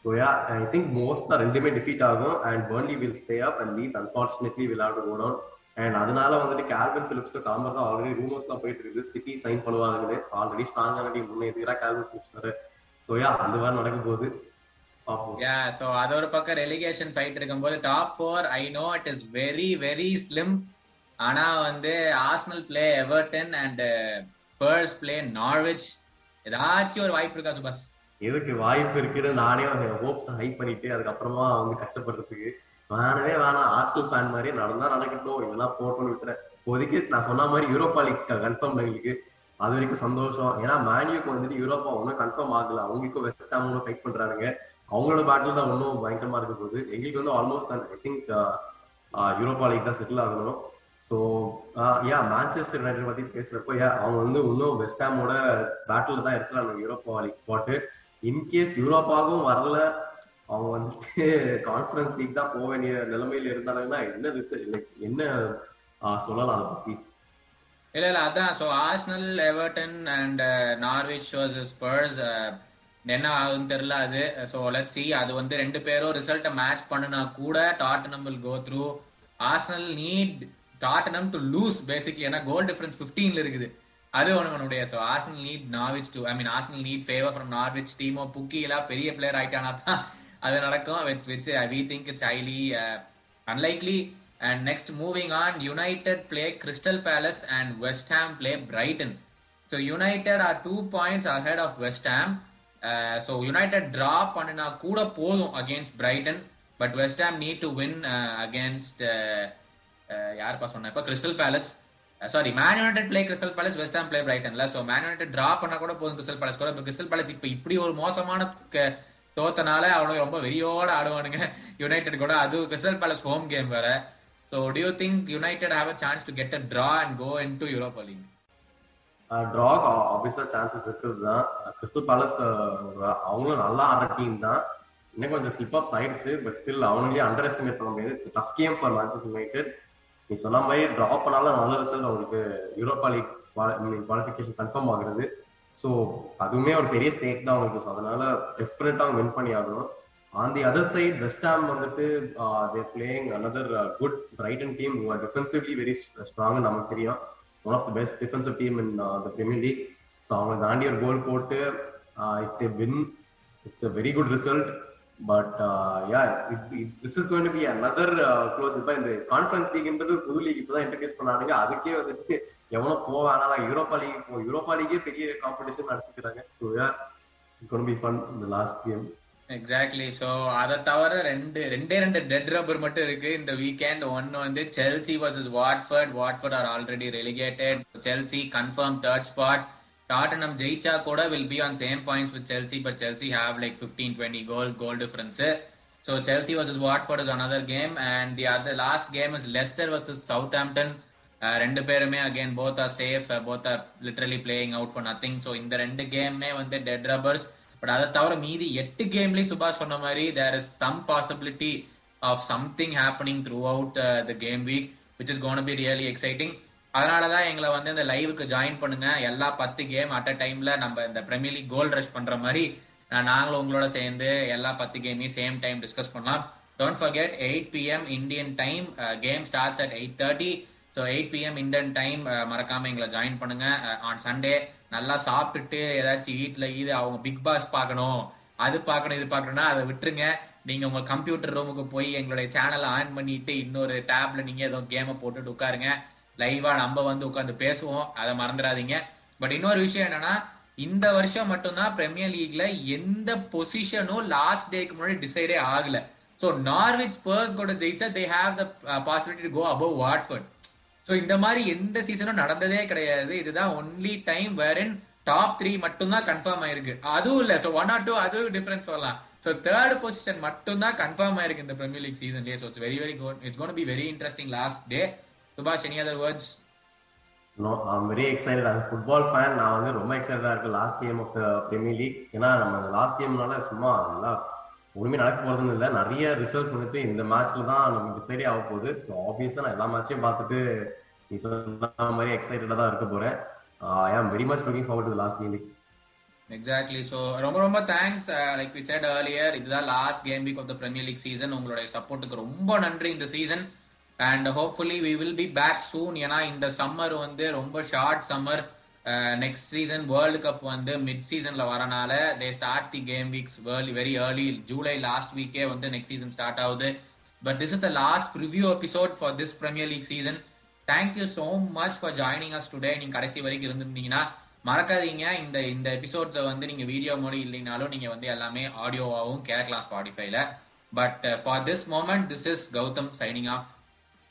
So 0.00 0.08
yeah 0.20 0.30
I 0.54 0.56
think 0.72 0.88
most 1.00 1.28
தான் 1.30 1.42
ரெண்டுமே 1.44 1.70
டிஃபீட் 1.78 2.02
ஆகும். 2.10 2.36
And 2.48 2.64
Burnley 2.70 2.96
will 3.02 3.18
stay 3.24 3.36
up 3.48 3.60
and 3.62 3.74
Leeds 3.78 3.98
unfortunately 4.00 4.66
will 4.70 4.84
have 4.86 4.96
to 4.98 5.04
go 5.08 5.14
down 5.22 5.38
and 5.82 5.96
அதனால 6.02 6.32
வந்துட்டு 6.42 6.64
கேல்வின் 6.72 7.08
பிலிப்ஸ் 7.10 7.36
காமர் 7.46 7.76
தான் 7.76 7.86
ஆல்ரெடி 7.90 8.12
ரூமர்ஸ் 8.18 8.50
தான் 8.50 8.60
போயிட்டு 8.64 8.82
இருக்குது. 8.84 9.08
சிட்டி 9.12 9.32
சைன் 9.44 9.62
பண்ணுவாங்கன்னு. 9.66 10.18
ஆல்ரெடி 10.40 10.66
ஸ்ட்ராங்கான 10.70 11.12
டீம் 11.14 11.30
முன்னே 11.30 11.48
எதிராக 11.52 11.78
கேல்வின் 11.84 12.10
பிலிப்ஸ் 12.10 12.36
வர. 12.38 12.52
ஸோ 13.06 13.18
யா 13.22 13.30
அந்த 13.46 13.56
மாதிரி 13.62 13.78
நடக்க 13.80 13.98
போகுது. 14.08 14.28
சோ 15.78 15.86
அது 16.02 16.12
ஒரு 16.18 16.28
பக்கம் 16.34 16.58
ரெலிகேஷன் 16.64 17.10
ஃபைட் 17.14 17.38
இருக்கும்போது 17.38 17.76
top 17.88 18.14
four 18.18 18.46
I 18.60 18.62
know 18.76 18.84
it 18.98 19.08
is 19.12 19.24
very 19.40 19.66
very 19.82 20.10
slim 20.26 20.54
ஆனா 21.18 21.44
வந்து 21.66 21.92
Arsenal 22.28 22.64
play 22.68 22.84
Everton 23.02 23.52
and 23.64 23.82
Spurs 24.64 24.92
play 25.00 25.14
Norwich 25.38 25.86
ஏதாச்சும் 26.48 27.02
ஒரு 27.06 27.12
வாய்ப்பு 27.14 27.36
இருக்கா 27.36 27.52
சுபாஷ்? 27.56 27.80
எதுக்கு 28.26 28.52
வாய்ப்பு 28.60 28.96
இருக்குன்னு 29.00 29.30
நானே 29.40 29.64
ஹோப்ஸ் 30.02 30.28
ஹைப் 30.38 30.54
பண்ணிட்டு 30.60 30.88
அதுக்கப்புறமா 30.94 31.46
வந்து 31.58 31.74
கஷ்டப்படுறதுக்கு. 31.80 32.48
வேணவே 32.92 33.32
வேணாம். 33.42 33.68
ஆர்சனல் 33.78 34.06
ஃபேன் 34.10 34.30
மாதிரி 34.34 34.50
நடந்தா 34.60 34.86
நடக்கட்டும். 34.94 35.42
இதெல்லாம் 35.46 35.74
போட்டோம்னு 35.80 36.12
விட்டுறேன். 36.12 36.40
இப்போதைக்கு 36.58 36.98
நான் 37.14 37.26
சொன்ன 37.28 37.46
மாதிரி 37.52 37.66
யூரோப்பா 37.74 38.04
லீக் 38.06 38.24
கன்ஃபார்ம் 38.44 38.80
எங்களுக்கு 38.84 39.14
அது 39.64 39.74
வரைக்கும் 39.76 40.02
சந்தோஷம். 40.04 40.52
ஏன்னா 40.62 40.76
மேனியூக்கு 40.90 41.32
வந்துட்டு 41.34 41.58
யூரோப்பா 41.64 41.90
ஒன்றும் 41.98 42.20
கன்ஃபார்ம் 42.22 42.56
ஆகல. 42.60 42.84
அவங்களுக்கும் 42.86 43.26
வெஸ்ட் 43.28 43.54
ஹாமும் 43.56 43.84
ஃபைட் 43.86 44.04
பண்றாங்க 44.06 44.46
அவங்களோட 44.94 45.24
பேட்டில் 45.30 45.58
தான் 45.58 45.70
இன்னும் 45.74 46.02
பயங்கரமா 46.06 46.40
இருக்க 46.40 46.56
போகுது. 46.62 46.78
எங்களுக்கு 46.94 47.22
வந்து 47.22 47.36
almost 47.38 47.74
I 47.74 48.00
think 48.06 48.30
Europa 49.42 49.68
League 49.74 49.88
தான் 49.90 50.00
செட்டில் 50.00 50.24
ஆகணும். 50.26 50.58
ஸோ 51.04 51.16
யா 52.08 52.18
மேன்செஸ்டர் 52.30 52.80
யுனைடட் 52.80 53.08
பத்தி 53.08 53.24
பேசுறப்போ 53.34 53.72
யா 53.78 53.88
அவங்க 53.98 54.18
வந்து 54.22 54.40
இன்னும் 54.50 54.78
வெஸ்ட் 54.80 55.04
ஹாமோட 55.04 55.32
பேட்டில் 55.88 56.24
தான் 56.26 56.36
இருக்கிறாங்க 56.36 56.74
Europa 56.82 57.22
League 57.24 57.40
spot 57.42 57.76
in case 58.22 58.74
யூரோப்பாவும் 58.80 59.46
வரல 59.48 59.78
அவங்க 60.48 60.68
வந்துட்டு 60.76 61.26
கான்ஃபரன்ஸ் 61.66 62.16
லீக் 62.18 62.38
தான் 62.38 62.52
போக 62.52 62.64
வேண்டிய 62.70 62.94
நிலைமையில 63.12 63.52
இருந்தாங்கன்னா 63.52 63.98
என்ன 64.08 64.32
ரிசல்ட் 64.36 64.78
என்ன 65.00 65.20
சொல்லலாம் 66.24 66.56
அதை 66.56 66.66
பற்றி 66.68 66.94
இல்ல 67.94 68.06
இல்ல 68.08 68.20
அதான். 68.28 68.52
So 68.58 68.66
Arsenal 68.84 69.28
Everton 69.44 69.98
and 70.14 70.40
Norwich 70.80 71.30
versus 71.34 71.72
Spurs 71.72 72.18
என்ன 73.04 73.26
ஆகுதுன்னு 73.38 73.70
தெரியல 73.72 73.96
அது. 74.06 74.22
ஸோ 74.52 74.58
லெட் 74.76 74.92
சி 74.94 75.04
அது 75.20 75.32
வந்து 75.34 75.54
ரெண்டு 75.56 75.80
பேரும் 75.86 76.14
ரிசல்ட்டை 76.18 76.52
மேட்ச் 76.58 76.84
பண்ணுனா 76.90 77.20
கூட 77.36 77.56
Tot 77.82 78.08
will 78.26 78.42
go 78.42 78.54
through 78.66 78.84
Arsenal 79.40 79.88
need 80.00 80.42
Tottenham 80.82 81.30
to 81.34 81.38
lose 81.54 81.78
basic 81.90 82.20
ஏன்னா 82.26 82.40
கோல் 82.50 82.68
டிஃபரன்ஸ் 82.70 82.98
பிப்டீன்ல 83.02 83.42
இருக்குது. 83.44 83.68
அது 84.12 84.30
ஒன்று 84.38 84.54
உன்னுடைய 84.56 84.82
so 84.90 84.96
Arsenal 85.12 85.40
need 85.46 85.64
Norwich 85.76 86.10
to 86.16 86.20
I 86.30 86.32
mean 86.38 86.50
Arsenal 86.56 86.84
need 86.88 87.06
favour 87.06 87.32
from 87.36 87.54
Norwich 87.58 87.94
Teemu 88.00 88.24
Pukki 88.36 88.60
எல்லாம் 88.66 88.86
பெரிய 88.90 89.08
பிளேயர் 89.16 89.38
ஆயிட்டானா 89.40 89.72
தான் 89.86 90.02
அது 90.46 90.56
நடக்கும். 90.66 91.02
With 91.08 91.26
with 91.32 91.48
we 91.72 91.80
think 91.90 92.08
it's 92.12 92.26
highly 92.28 92.60
unlikely 93.46 93.98
and 94.48 94.62
next 94.70 94.90
moving 95.00 95.32
on 95.42 95.56
United 95.68 96.22
play 96.30 96.44
Crystal 96.62 97.00
Palace 97.08 97.42
and 97.58 97.70
West 97.84 98.12
Ham 98.16 98.32
play 98.40 98.52
Brighton 98.70 99.14
so 99.72 99.78
United 99.90 100.42
are 100.48 100.58
two 100.66 100.74
points 100.96 101.28
ahead 101.34 101.62
of 101.66 101.76
West 101.84 102.08
Ham 102.14 102.34
so 103.26 103.32
United 103.48 103.86
draw 103.94 104.14
பண்ணினா 104.36 104.66
கூட 104.84 105.00
போதும் 105.18 105.54
against 105.60 105.94
Brighton 106.00 106.40
but 106.80 106.96
West 107.02 107.22
Ham 107.24 107.38
need 107.44 107.62
to 107.66 107.70
win 107.80 107.98
against 108.46 109.02
யாருப்பா 110.42 110.66
சொன்ன? 110.74 110.90
இப்போ 110.92 111.02
Crystal 111.08 111.36
Palace 111.40 111.68
sorry 112.20 112.50
Man 112.58 112.78
United 112.80 113.08
play 113.10 113.20
Crystal 113.28 113.54
Palace 113.56 113.78
West 113.80 113.96
Ham 113.98 114.10
play 114.10 114.20
பிரைட்டன்ல 114.26 114.64
so 114.74 114.80
Man 114.90 115.04
United 115.06 115.32
draw 115.36 115.48
பண்ணா 115.62 115.76
கூட 115.82 115.92
போதும் 116.00 116.16
crystal 116.18 116.40
palace 116.42 116.60
கூட 116.60 116.70
இப்போ 116.72 116.84
கிறிஸ்டல் 116.86 117.10
பேலஸ் 117.12 117.32
இப்போ 117.34 117.48
இப்படி 117.56 117.76
ஒரு 117.84 117.94
மோசமான 118.02 118.48
தோத்தனால 119.36 119.84
அவனுக்கு 119.96 120.24
ரொம்ப 120.24 120.38
வெறியோட 120.44 120.88
ஆடுவானுங்க. 120.98 121.38
யுனைடெட் 121.82 122.22
கூட. 122.22 122.34
அது 122.44 122.56
கிறிஸ்டல் 122.72 122.98
பேலஸ் 123.02 123.24
ஹோம் 123.28 123.46
கேம் 123.52 123.72
வேற. 123.76 123.88
So 124.52 124.58
do 124.74 124.80
you 124.84 124.90
think 125.00 125.32
United 125.34 125.74
have 125.78 125.90
a 125.94 125.96
chance 126.02 126.26
to 126.28 126.34
get 126.38 126.54
a 126.58 126.60
draw 126.72 126.90
and 127.02 127.14
go 127.22 127.30
into 127.62 127.68
Europa 127.74 128.04
League 128.08 128.22
track 129.54 129.86
ஆப்வியஸா 130.14 130.44
சான்சஸ் 130.54 130.86
இருக்குது 130.88 131.22
தான் 131.26 131.44
கிறிஸ்டல் 131.78 132.06
பேலஸ் 132.10 132.36
அவங்களும் 133.28 133.62
நல்லா 133.66 133.84
ஆடுற 133.92 134.08
டீம் 134.18 134.36
தான். 134.46 134.60
இன்னும் 135.14 135.32
கொஞ்சம் 135.34 135.54
ஸ்லிப் 135.56 135.76
அப்ஸ் 135.78 135.94
ஆயிடுச்சு 135.98 136.32
பட் 136.44 136.56
ஸ்டில் 136.60 136.86
அவங்களே 136.90 137.22
அண்டர் 137.26 137.48
எஸ்டிமேட் 137.48 137.78
பண்ண 137.80 137.90
முடியாது. 137.94 138.14
It's 138.16 138.32
tough 138.36 138.54
game 138.60 138.76
for 138.80 138.94
Manchester 138.98 139.32
United 139.32 139.70
நீ 140.30 140.34
சொன்ன 140.44 140.60
மாதிரி 140.68 140.84
ட்ராப் 140.98 141.24
பண்ணாலும் 141.24 141.58
நல்ல 141.60 141.74
ரிசல்ட் 141.82 142.06
அவங்களுக்கு 142.08 142.40
யூரோப்பா 142.80 143.08
லீக் 143.14 143.32
குவாலிஃபிகேஷன் 144.08 144.58
கன்ஃபார்ம் 144.60 144.90
ஆகுறது. 144.94 145.24
ஸோ 145.80 145.88
அதுவுமே 146.44 146.72
ஒரு 146.80 146.88
பெரிய 146.94 147.08
ஸ்டேட் 147.16 147.44
தான் 147.46 147.54
அவங்களுக்கு. 147.56 147.82
ஸோ 147.84 147.90
அதனால 147.94 148.22
டெஃபினட்டா 148.58 149.06
வின் 149.18 149.34
பண்ணி 149.36 149.52
ஆகணும். 149.60 149.88
On 150.32 150.54
the 150.56 150.62
other 150.68 150.88
side 150.94 151.18
West 151.24 151.46
Ham 151.48 151.64
வந்துட்டு 151.72 152.04
they're 152.74 152.88
playing 152.94 153.28
another 153.36 153.70
good 154.00 154.16
Brighton 154.38 154.74
team 154.80 154.96
defensively 155.24 155.74
very 155.80 155.94
strong 156.30 156.60
நமக்கு 156.68 156.92
தெரியும். 156.94 157.20
One 157.66 157.76
of 157.78 157.86
the 157.88 157.92
best 157.98 158.18
defensive 158.22 158.56
team 158.62 158.78
in 158.84 158.94
the 159.26 159.28
Premier 159.36 159.62
League 159.66 159.82
so 160.28 160.32
அவங்க 160.38 160.56
தாண்டி 160.64 160.84
ஒரு 160.92 160.98
கோல் 161.04 161.24
போட்டு 161.28 161.60
if 162.46 162.56
they 162.62 162.68
win 162.80 162.98
it's 163.66 163.86
a 163.90 163.92
very 163.98 164.12
good 164.18 164.32
result 164.36 164.68
but 165.20 165.58
yeah 166.12 166.20
this 167.02 167.16
is 167.20 167.28
going 167.30 167.48
to 167.48 167.52
be 167.56 167.64
another 167.72 168.14
close 168.54 168.78
இப்போ 168.80 168.94
இந்த 169.00 169.10
conference 169.32 169.72
லீக்ன்றது 169.74 170.14
புது 170.28 170.40
league 170.46 170.60
இப்போ 170.62 170.74
தான் 170.76 170.84
இன்ட்ரடியூஸ் 170.86 171.18
பண்ணானுங்க. 171.18 171.52
அதுக்கே 171.64 171.92
வந்துட்டு 172.00 172.36
எவ்வளோ 172.76 172.94
போவானா 173.08 173.58
யூரோப்பா 173.68 173.98
லீக் 174.04 174.16
இப்போ 174.20 174.40
யூரோப்பா 174.48 174.76
லீக்கே 174.80 175.00
பெரிய 175.08 175.26
competition 175.44 175.90
நடத்திக்கிறாங்க. 175.92 176.40
So 176.60 176.72
yeah 176.78 176.88
is 177.60 177.70
gonna 177.74 177.86
be 177.90 177.96
fun 178.00 178.18
இந்த 178.36 178.48
லாஸ்ட் 178.56 178.80
கேம் 178.86 179.04
எக்ஸாக்ட்லி 179.48 180.08
ஸோ 180.18 180.28
அதை 180.60 180.76
தவிர 180.88 181.14
ரெண்டு 181.30 181.62
ரெண்டே 181.72 181.96
ரெண்டு 182.04 182.20
டெட் 182.30 182.50
ரப்பர் 182.54 182.82
மட்டும் 182.84 183.06
இருக்கு. 183.08 183.30
இந்த 183.40 183.52
வீக்கெண்ட் 183.62 184.04
ஒன்னு 184.16 184.36
வந்து 184.44 184.62
Chelsea 184.76 185.14
versus 185.22 185.50
Watford 185.58 186.12
Watford 186.20 186.56
are 186.58 186.68
already 186.74 187.08
relegated 187.18 187.82
Chelsea 188.06 188.40
confirm 188.56 188.96
third 189.04 189.28
spot 189.32 189.64
Tottenham 190.10 190.56
ஜெயிச்சா 190.60 190.94
கூட 191.04 191.20
will 191.28 191.48
be 191.48 191.58
on 191.66 191.76
same 191.76 192.00
points 192.08 192.34
with 192.34 192.50
Chelsea 192.50 192.78
but 192.84 192.98
Chelsea 193.02 193.28
have 193.36 193.60
like 193.62 193.76
fifteen 193.80 194.14
twenty 194.16 194.42
goal 194.50 194.72
goal 194.82 194.98
difference 194.98 195.40
so 196.04 196.14
Chelsea 196.26 196.54
versus 196.58 196.80
Watford 196.82 197.22
is 197.22 197.32
another 197.34 197.66
game 197.70 197.94
and 198.08 198.32
the 198.38 198.46
other 198.50 198.78
last 198.80 199.10
game 199.12 199.34
is 199.34 199.48
Leicester 199.54 199.92
versus 199.94 200.24
Southampton 200.60 200.92
ரெண்டு 201.58 201.80
பேருமே 201.88 202.18
again 202.20 202.52
both 202.58 202.80
are 202.84 202.92
safe 202.98 203.30
both 203.46 203.68
are 203.70 203.80
literally 204.06 204.38
playing 204.44 204.74
out 204.78 204.92
for 204.92 205.06
nothing 205.08 205.38
so 205.44 205.52
இந்த 205.56 205.76
ரெண்டு 205.76 206.04
கேமுமே 206.12 206.50
வந்து 206.56 206.78
dead 206.86 207.08
rubbers 207.12 207.46
but 207.82 207.94
அதை 207.94 208.06
தவிர 208.10 208.34
மீதி 208.44 208.68
எட்டு 208.82 209.04
கேம்லயும் 209.14 209.50
சுபாஷ் 209.50 209.80
சொன்ன 209.80 209.98
மாதிரி 210.04 210.26
there 210.32 210.56
is 210.56 210.70
some 210.78 211.00
possibility 211.08 211.72
of 212.22 212.44
something 212.46 212.94
happening 213.00 213.42
throughout 213.72 213.98
the 214.28 214.34
game 214.44 214.62
week 214.66 214.86
which 215.18 215.32
is 215.34 215.42
gonna 215.42 215.64
be 215.64 215.74
really 215.80 216.06
exciting 216.12 216.54
அதனாலதான் 216.98 217.46
எங்களை 217.50 217.68
வந்து 217.76 217.92
இந்த 217.94 218.04
லைவுக்கு 218.12 218.44
ஜாயின் 218.54 218.80
பண்ணுங்க. 218.82 219.08
எல்லா 219.30 219.48
பத்து 219.62 219.82
கேம் 219.92 220.12
அட் 220.18 220.30
அ 220.32 220.34
டைம்ல 220.42 220.72
நம்ம 220.82 221.06
இந்த 221.10 221.20
பிரீமியர் 221.28 221.56
லீக் 221.56 221.72
கோல் 221.76 221.94
ரஷ் 221.96 222.14
பண்ற 222.16 222.36
மாதிரி 222.44 222.64
நாங்களும் 223.30 223.60
உங்களோட 223.62 223.86
சேர்ந்து 223.96 224.28
எல்லா 224.54 224.70
பத்து 224.82 224.98
கேமையும் 225.06 225.34
சேம் 225.38 225.56
டைம் 225.64 225.82
டிஸ்கஸ் 225.84 226.14
பண்ணலாம். 226.14 226.44
Don't 226.78 227.00
forget 227.00 227.34
eight 227.48 227.68
PM 227.74 228.06
Indian 228.18 228.54
time 228.62 228.86
game 229.24 229.44
starts 229.50 229.82
at 229.84 229.96
eight 229.98 230.16
thirty 230.22 230.52
so 230.96 231.02
eight 231.12 231.30
PM 231.34 231.58
Indian 231.62 231.92
time 232.00 232.20
மறக்காம 232.52 232.88
எங்களை 232.90 233.06
ஜாயின் 233.14 233.38
பண்ணுங்க. 233.42 233.66
Uh, 233.88 233.96
ஆன் 234.08 234.24
சண்டே 234.26 234.54
நல்லா 234.94 235.14
சாப்பிட்டுட்டு 235.28 235.78
ஏதாச்சும் 236.00 236.40
வீட்டில் 236.40 236.66
இது 236.80 236.90
அவங்க 236.98 237.18
பிக் 237.26 237.44
பாஸ் 237.46 237.68
பார்க்கணும். 237.76 238.20
அது 238.64 238.76
பார்க்கணும் 238.90 239.18
இது 239.20 239.26
பார்க்கணும்னா 239.32 239.66
அதை 239.72 239.82
விட்டுருங்க. 239.88 240.26
நீங்க 240.68 240.84
உங்க 240.90 241.00
கம்ப்யூட்டர் 241.12 241.54
ரூமுக்கு 241.56 241.84
போய் 241.94 242.10
எங்களுடைய 242.18 242.48
சேனலை 242.56 242.88
ஆன் 242.98 243.14
பண்ணிட்டு 243.16 243.52
இன்னொரு 243.64 243.96
டேப்ல 244.10 244.44
நீங்க 244.48 244.62
ஏதோ 244.68 244.80
கேமை 244.92 245.14
போட்டுட்டு 245.22 245.52
உட்காருங்க. 245.54 245.88
லைவா 246.42 246.72
நம்ம 246.82 247.02
வந்து 247.10 247.24
உட்காந்து 247.30 247.54
பேசுவோம். 247.64 248.06
அதை 248.20 248.32
மறந்துடாதீங்க. 248.42 248.96
பட் 249.40 249.54
இன்னொரு 249.58 249.80
விஷயம் 249.86 250.08
என்னன்னா 250.08 250.34
இந்த 250.86 251.06
வருஷம் 251.16 251.50
மட்டும்தான் 251.52 251.94
பிரீமியர் 251.98 252.32
லீக்ல 252.36 252.64
எந்த 252.96 253.30
பொசிஷனும் 253.52 254.26
லாஸ்ட் 254.34 254.70
டேக்கு 254.72 254.94
முன்னாடி 254.96 255.16
டிசைடே 255.24 255.58
ஆகல. 255.74 255.98
ஸோ 256.40 256.46
நார்விச் 256.68 257.16
ஸ்பர்ஸ் 257.16 257.58
கூட 257.58 257.72
ஜெயிச்சா 257.82 258.06
they 258.16 258.24
have 258.34 258.54
the 258.60 258.64
possibility 259.08 259.50
go 259.58 259.64
above 259.74 259.94
Watford 260.04 260.48
so 261.06 261.12
இந்த 261.22 261.34
மாதிரி 261.44 261.60
எந்த 261.74 261.98
சீசனும் 262.08 262.40
நடந்ததே 262.42 262.80
கிடையாது. 262.90 263.32
இதுதான் 263.42 263.72
only 263.80 264.14
time 264.30 264.52
wherein 264.62 264.94
top 265.28 265.54
three 265.60 265.72
மட்டும்தான் 265.84 266.26
கன்ஃபார்ம் 266.30 266.62
ஆயிருக்கு. 266.66 266.94
அதுவும் 267.16 267.42
இல்லை. 267.44 267.56
ஸோ 267.64 267.68
ஒன் 267.80 267.92
ஆர் 267.94 268.06
டூ 268.08 268.14
அதுவும் 268.24 268.54
டிஃபரன்ஸ் 268.56 268.88
சொல்லலாம். 268.90 269.18
ஸோ 269.44 269.52
தேர்ட் 269.66 269.94
பொசிஷன் 270.02 270.40
மட்டும் 270.46 270.82
தான் 270.84 270.96
கன்ஃபார்ம் 271.02 271.38
ஆயிருக்கு 271.40 271.64
இந்த 271.66 271.76
Premier 271.80 272.04
League 272.06 272.20
சீசன்லேயே 272.22 272.56
so 272.62 272.66
it's 272.70 272.84
very 272.86 272.98
very 273.02 273.14
good 273.22 273.42
it's 273.46 273.60
gonna 273.62 273.78
be 273.80 273.84
very 273.92 274.06
interesting 274.12 274.52
last 274.58 274.82
day 274.92 275.02
சுபாஷ் 275.58 275.86
any 275.88 275.98
other 276.02 276.20
words 276.22 276.50
no 277.56 277.72
I'm 277.92 278.08
very 278.12 278.24
excited 278.30 278.68
அது 278.70 278.80
ஃபுட்பால் 278.88 279.26
ஃபேன் 279.30 279.54
நான் 279.58 279.74
வந்து 279.76 279.90
ரொம்ப 279.98 280.12
எக்ஸைட்டடா 280.18 280.52
இருக்கு 280.54 280.70
last 280.78 281.02
game 281.02 281.20
of 281.24 281.36
Premier 281.68 281.98
League 282.00 282.18
ஏன்னா 282.36 282.50
நம்ம 282.62 282.80
லாஸ்ட் 282.96 283.20
கேம்னால 283.20 283.58
சும்மா 283.68 283.92
நல்லா 284.10 284.32
ஒண்ணுமே 284.98 285.20
நடக்க 285.20 285.38
போறதுன்னு 285.44 285.74
இல்லை. 285.76 285.88
நிறைய 286.00 286.24
ரிசல்ட்ஸ் 286.42 286.74
வந்துட்டு 286.74 286.98
இந்த 287.06 287.22
மேட்ச்ல 287.30 287.62
தான் 287.70 287.94
நம்ம 287.94 288.10
டிசைடே 288.18 288.44
ஆக 288.50 288.60
போகுது. 288.68 288.90
ஸோ 289.04 289.10
ஆப்வியஸா 289.28 289.62
நான் 289.64 289.74
எல்லா 289.76 289.86
மேட்சையும் 289.94 290.26
பார்த்துட்டு 290.26 290.58
நீ 291.28 291.36
சொன்ன 291.44 292.10
மாதிரி 292.18 292.34
எக்ஸைட்டடா 292.36 292.76
தான் 292.80 292.90
இருக்க 292.90 293.06
போறேன். 293.06 293.36
I 294.08 294.12
am 294.18 294.30
very 294.34 294.46
much 294.50 294.66
looking 294.66 294.86
forward 294.88 295.10
to 295.10 295.20
last 295.22 295.40
game 295.42 295.56
exactly 296.48 297.02
so 297.10 297.18
ரொம்ப 297.44 297.58
ரொம்ப 297.64 297.78
thanks 297.90 298.28
like 298.60 298.74
we 298.78 298.82
said 298.90 299.06
earlier 299.12 299.56
இதுதான் 299.60 299.88
last 299.94 300.22
game 300.28 300.44
week 300.48 300.60
of 300.62 300.70
the 300.72 300.76
Premier 300.82 301.08
League 301.08 301.24
season 301.26 301.56
உங்களுடைய 301.58 301.86
சப்போர்ட்டுக்கு 301.96 302.42
ரொம்ப 302.42 302.78
நன்றி 302.86 303.10
இந்த 303.16 303.28
season 303.34 303.64
and 304.18 304.48
hopefully 304.58 304.98
we 305.06 305.12
will 305.20 305.38
be 305.42 305.46
back 305.58 305.82
soon 305.92 306.16
ஏன்னா 306.24 306.38
இந்த 306.52 306.66
சம்மர் 306.80 307.14
வந்து 307.24 307.44
ரொம்ப 307.58 307.82
short 307.92 308.24
summer 308.30 308.62
next 309.42 309.70
season 309.74 310.04
World 310.12 310.38
Cup 310.44 310.62
வந்து 310.74 310.92
மிட் 311.06 311.26
சீசன்ல 311.30 311.64
வரனால 311.72 312.12
they 312.42 312.48
start 312.58 312.88
the 312.94 313.00
game 313.10 313.28
weeks 313.34 313.58
very 313.66 313.92
very 313.98 314.14
early 314.26 314.46
July 314.70 314.94
last 315.08 315.34
வீக்கே 315.38 315.64
வந்து 315.72 315.88
நெக்ஸ்ட் 315.94 316.12
சீசன் 316.14 316.34
ஸ்டார்ட் 316.36 316.62
ஆகுது. 316.66 316.88
But 317.42 317.58
this 317.62 317.74
is 317.76 317.84
the 317.86 317.90
last 318.02 318.30
preview 318.36 318.66
episode 318.76 319.12
for 319.18 319.34
this 319.40 319.54
Premier 319.62 319.90
League 319.92 320.08
season 320.12 320.38
thank you 320.88 321.26
so 321.36 321.44
much 321.76 321.98
for 322.00 322.16
joining 322.22 322.56
us 322.60 322.72
today 322.74 322.92
நீங்க 323.02 323.14
கடைசி 323.18 323.38
வரைக்கும் 323.44 323.68
இருந்திருந்தீங்கன்னா 323.68 324.22
மறக்காதீங்க. 324.68 325.24
இந்த 325.44 325.58
இந்த 325.74 325.88
எபிசோட்ஸை 325.98 326.42
வந்து 326.50 326.64
நீங்க 326.70 326.84
வீடியோ 326.92 327.14
மொழி 327.24 327.38
இல்லைனாலும் 327.46 327.92
நீங்க 327.94 328.08
வந்து 328.14 328.26
எல்லாமே 328.34 328.64
ஆடியோவாகவும் 328.84 329.42
கேட்கலாம் 329.50 329.84
ஸ்பாடிஃபைல 329.88 330.38
but 330.92 331.24
for 331.44 331.64
this 331.68 331.86
moment 331.94 332.26
this 332.32 332.48
is 332.52 332.66
Gautham 332.78 333.10
signing 333.20 333.50
off 333.54 333.68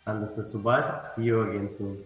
And 0.06 0.22
this 0.22 0.38
is 0.38 0.54
Subhash. 0.54 1.06
See 1.08 1.24
you 1.24 1.42
again 1.42 1.70
soon. 1.70 2.04